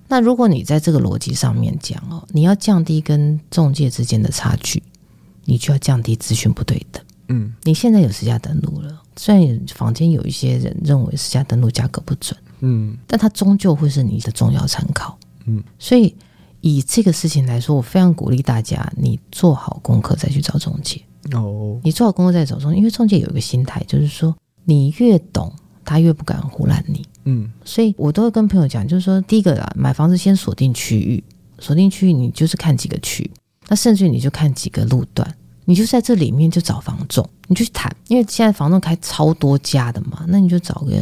[0.07, 4.83] 那如果你在这个逻辑上面讲哦，你要降低跟中介之间的差距，
[5.45, 7.03] 你就要降低资讯不对等。
[7.29, 15.17] 嗯，你现在有私家登录了，虽然房间有一些人认为私家登录价格不准，嗯，但它终究会是你的重要参考。
[15.49, 16.15] 嗯，所以
[16.61, 21.01] 以这个事情来说，我非常鼓励大家，你做好功课再去找中介。
[21.33, 24.35] 哦，你做好功课再找中介，因为中介有一个心态，就是说
[24.65, 25.51] 你越懂，
[25.83, 27.05] 他越不敢胡乱你。
[27.25, 31.23] 嗯，所以我都会跟朋友讲，就是说第一个啦，买房子先锁定区域，
[31.59, 33.29] 锁定区域，你就是看几个区，
[33.67, 35.35] 那甚至你就看几个路段，
[35.65, 40.93] 你就在这里面就找房仲，你就去谈，因为现在房仲开超多家的嘛，那你就找个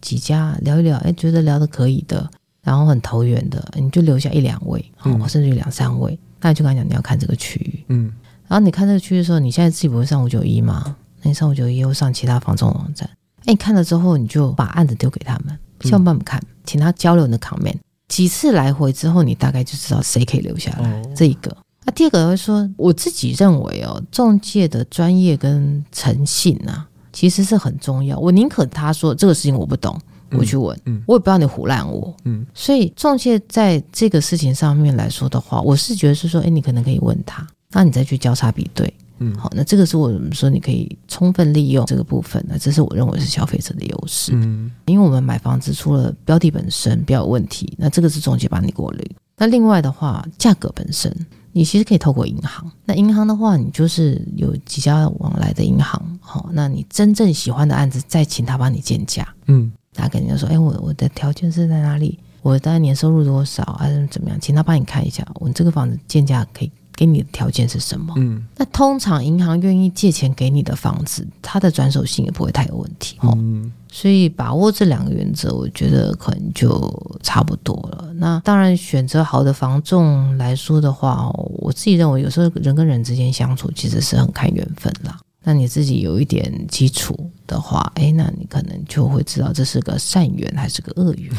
[0.00, 2.28] 几家聊一聊，哎，觉得聊得可以的。
[2.66, 8.12] 然后很投缘的，你就留下一两位，嗯、甚至于两三位，那你就跟他讲你要看这个区域，嗯，
[8.48, 10.96] 然后你看这个区域的时候，你现在自己不会上五九一吗？
[11.22, 13.08] 那你上五九一，又上其他房仲网站，
[13.42, 17.76] 哎，你看了之后，你就把案子丢给他们，希望帮你们看，请他交流你的 comment，
[18.08, 20.90] 几次来回之后，你大概就知道谁可以留下来。
[20.90, 28.18] 哦、这一个，那第二个会说，我自己认为哦，中介的专业跟诚信啊，其实是很重要。
[28.18, 29.96] 我宁可他说这个事情我不懂。
[30.32, 51.14] 我去问，嗯，我也不要你胡乱我，嗯，所以中介在这个事情上面来说的话，我是觉得是说，哎，你可能可以问他，那你再去交叉比对，嗯，好，那这个是我们说你可以充分利用这个部分，那这是我认为是消费者的优势，嗯，因为我们买房子除了标的本身比较有问题，那这个是中介帮你过滤，那另外的话，价格本身
[51.52, 59.72] 你其实可以透过银行，那银行的话，你就是有几家往来的银行，好，那你真正喜欢的案子，再请他帮你建价，嗯。
[59.96, 62.18] 他肯定就说：“哎，我我的条件是在哪里？
[62.42, 64.38] 我大概年收入多少，还是怎么样？
[64.40, 68.14] 请他帮你看一下，我这个房子建价可以给你的条件是什么？
[68.16, 73.16] 嗯，那通常银行愿意借钱给你的房子，它的转手性也不会太有问题。
[73.20, 78.12] 哦，嗯，所以把握这两个原则，我觉得可能就差不多了。
[78.14, 81.28] 那当然，选择好的房仲来说的话，
[81.58, 85.18] 我自己认为，有时候人跟人之间相处，其实是很看缘分啦。”
[85.48, 91.30] 那你自己有一点基础的话，哎，那你可能就会知道这是个善缘还是个恶缘。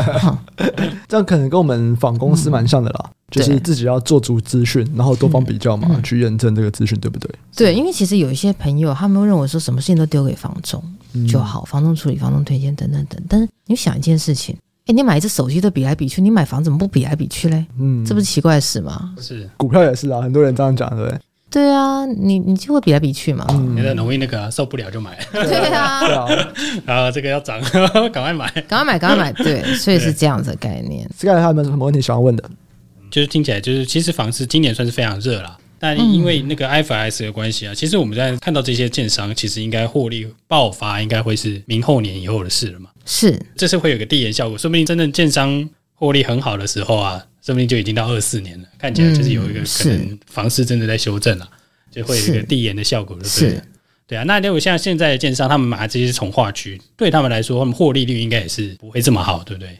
[1.08, 3.10] 这样可能跟我们访公司蛮像的啦。
[3.30, 7.30] 就是自己要做足资讯，然后多方比较嘛，嗯、去验证这个资讯对不对？
[7.56, 13.18] 对，因为其实有一些朋友，他们认为说什么事情都丢给房东就好，房东处理、房东推荐等等等。
[13.26, 14.54] 但是你想一件事情，
[14.84, 17.64] 哎，你买一只手机都比来比去，你买房怎么不比来比去嘞？
[17.78, 19.14] 嗯，这不是奇怪的事吗？
[19.18, 21.08] 是，股票也是啊，很多人这样讲，对。
[21.08, 21.18] 对
[21.60, 25.18] 啊，你你就会比来比去嘛，嗯、你很容易那个、啊、受不了就买。
[25.32, 26.28] 对啊，啊，
[26.86, 27.60] 然后这个要涨，
[28.10, 29.32] 赶快买，赶快买，赶快买。
[29.44, 31.08] 对，所以是这样子的概念。
[31.18, 32.50] 这个还有没有什么问题想要问的？
[33.10, 42.88] 就是听起来就是，其实房市今年算是非常热了，但因为那个 IFRS 的关系啊，嗯、其实我们在看到这些建商，其实应该获利爆发，应该会是明后年以后的事了嘛。
[43.04, 47.22] 是，这是会有个递延效果，说不定真正建商获利很好的时候啊。
[47.44, 51.58] 说不定就已经到二四年了，看起来就是有一个可能房市真的在修正了，嗯、
[51.90, 53.62] 就会有一个递延的效果，对不对？
[54.06, 59.78] 对啊，那如果像现在的建商，他们买这些从化区，对他们来说，他们获利率应该也是不会这么好，对不对？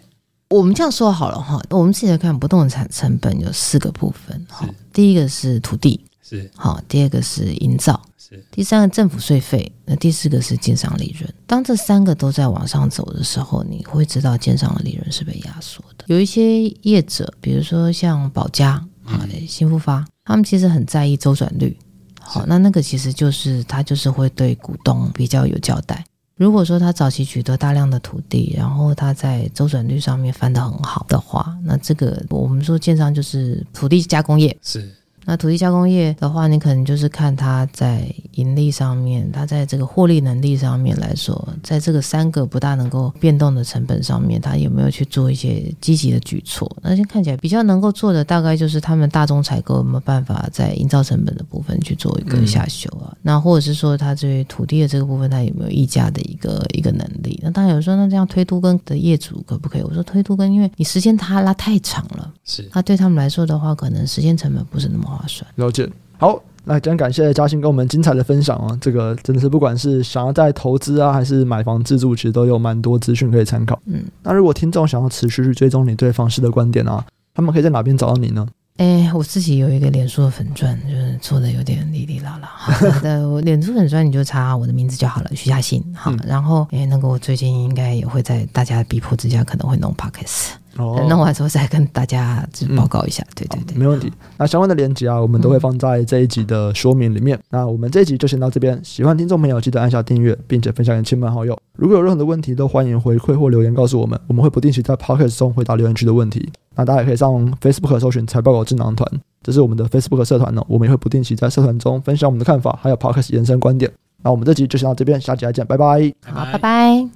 [0.48, 6.00] 我们这样说好了哈，我们自己来看不动产成本有四个部分，哈，第一个是土地，
[6.32, 8.00] 是好，第二个是营造。
[8.16, 11.30] 是第三个政府税费，那第四个是建商利润。
[11.46, 16.06] 当这三个都在往上走的时候，你会知道建商的利润是被压缩的。
[16.06, 21.76] 有一些业者，比如说像保家啊、新富发，他们其实很在意周转率。
[22.18, 26.02] 好，那那个其实就是他就是会对股东比较有交代。
[26.36, 34.90] 如果说他早期取得大量的土地，然后他在周转率上面翻得很好的话，那这个我们说建商就是土地加工业是。
[35.24, 46.70] 那土地加工业的话，你可能就是看它在盈利上面，它在这个获利能力上面来说，在这个三个不大能够变动的成本上面，它有没有去做一些积极的举措？
[46.82, 53.06] 那现在看起来比较能够做的，大概就是他们大宗采购有没有办法在营造成本的部分去做一个下修啊？
[53.12, 57.38] 嗯、那或者是说，它对于土地的这个部分，它有没有溢价的一个一个能力？
[57.44, 59.82] 那当然有人说，那这样推都跟的业主可不可以？
[59.82, 65.11] 我说推都跟，因为你时间它拉太长了，是那对他们来说的话，可能时间成本不是那么。
[65.12, 65.88] 划算，了解。
[66.18, 68.78] 好，那今天感谢嘉兴跟我们精彩的分享啊！
[68.80, 73.80] 这个真的是不管是想要在投资啊，还是买房自住，其实都有蛮多资讯可以参考。
[73.86, 77.04] 嗯，那如果听众想要持续去追踪你对房市的观点啊，
[77.34, 78.46] 他们可以在哪边找到你呢？
[78.76, 82.48] 哎，我自己有一个脸书的粉钻，就是做的有点哩哩啦啦。
[82.54, 85.84] 好的，我脸书粉钻你就查我的名字就好了，徐嘉欣。
[85.94, 90.52] 好，嗯、然后哎，那个我最近应该也会在大家逼迫之下，可能会弄 Podcast。
[90.76, 92.46] 哦，弄完之后再跟大家
[92.76, 93.22] 报告一下。
[93.24, 94.10] 嗯、对对对，没问题。
[94.38, 97.36] 那相关的链接啊，我们都会放在这一集的说明里面。
[97.36, 98.80] 嗯、那我们这一集就先到这边。
[98.82, 101.58] 喜欢听众朋友记得按下订阅，并且分享给亲朋好友。
[101.76, 106.50] 如果有任何的问题，都欢迎回馈或留言告诉我们，我们会不定期在 Podcast 中回答留言区的问题。
[106.74, 109.06] 那大家也可以上 Facebook 搜寻“财报狗智囊团”，
[109.44, 110.64] 这是我们的 Facebook 社团呢。
[110.66, 113.90] 我们也会不定期在社团中分享我们的看法，还有 Podcast 延伸观点。
[114.22, 116.12] 那我们这集就先到这边，下集再见，拜拜。
[116.24, 117.08] 好，拜拜。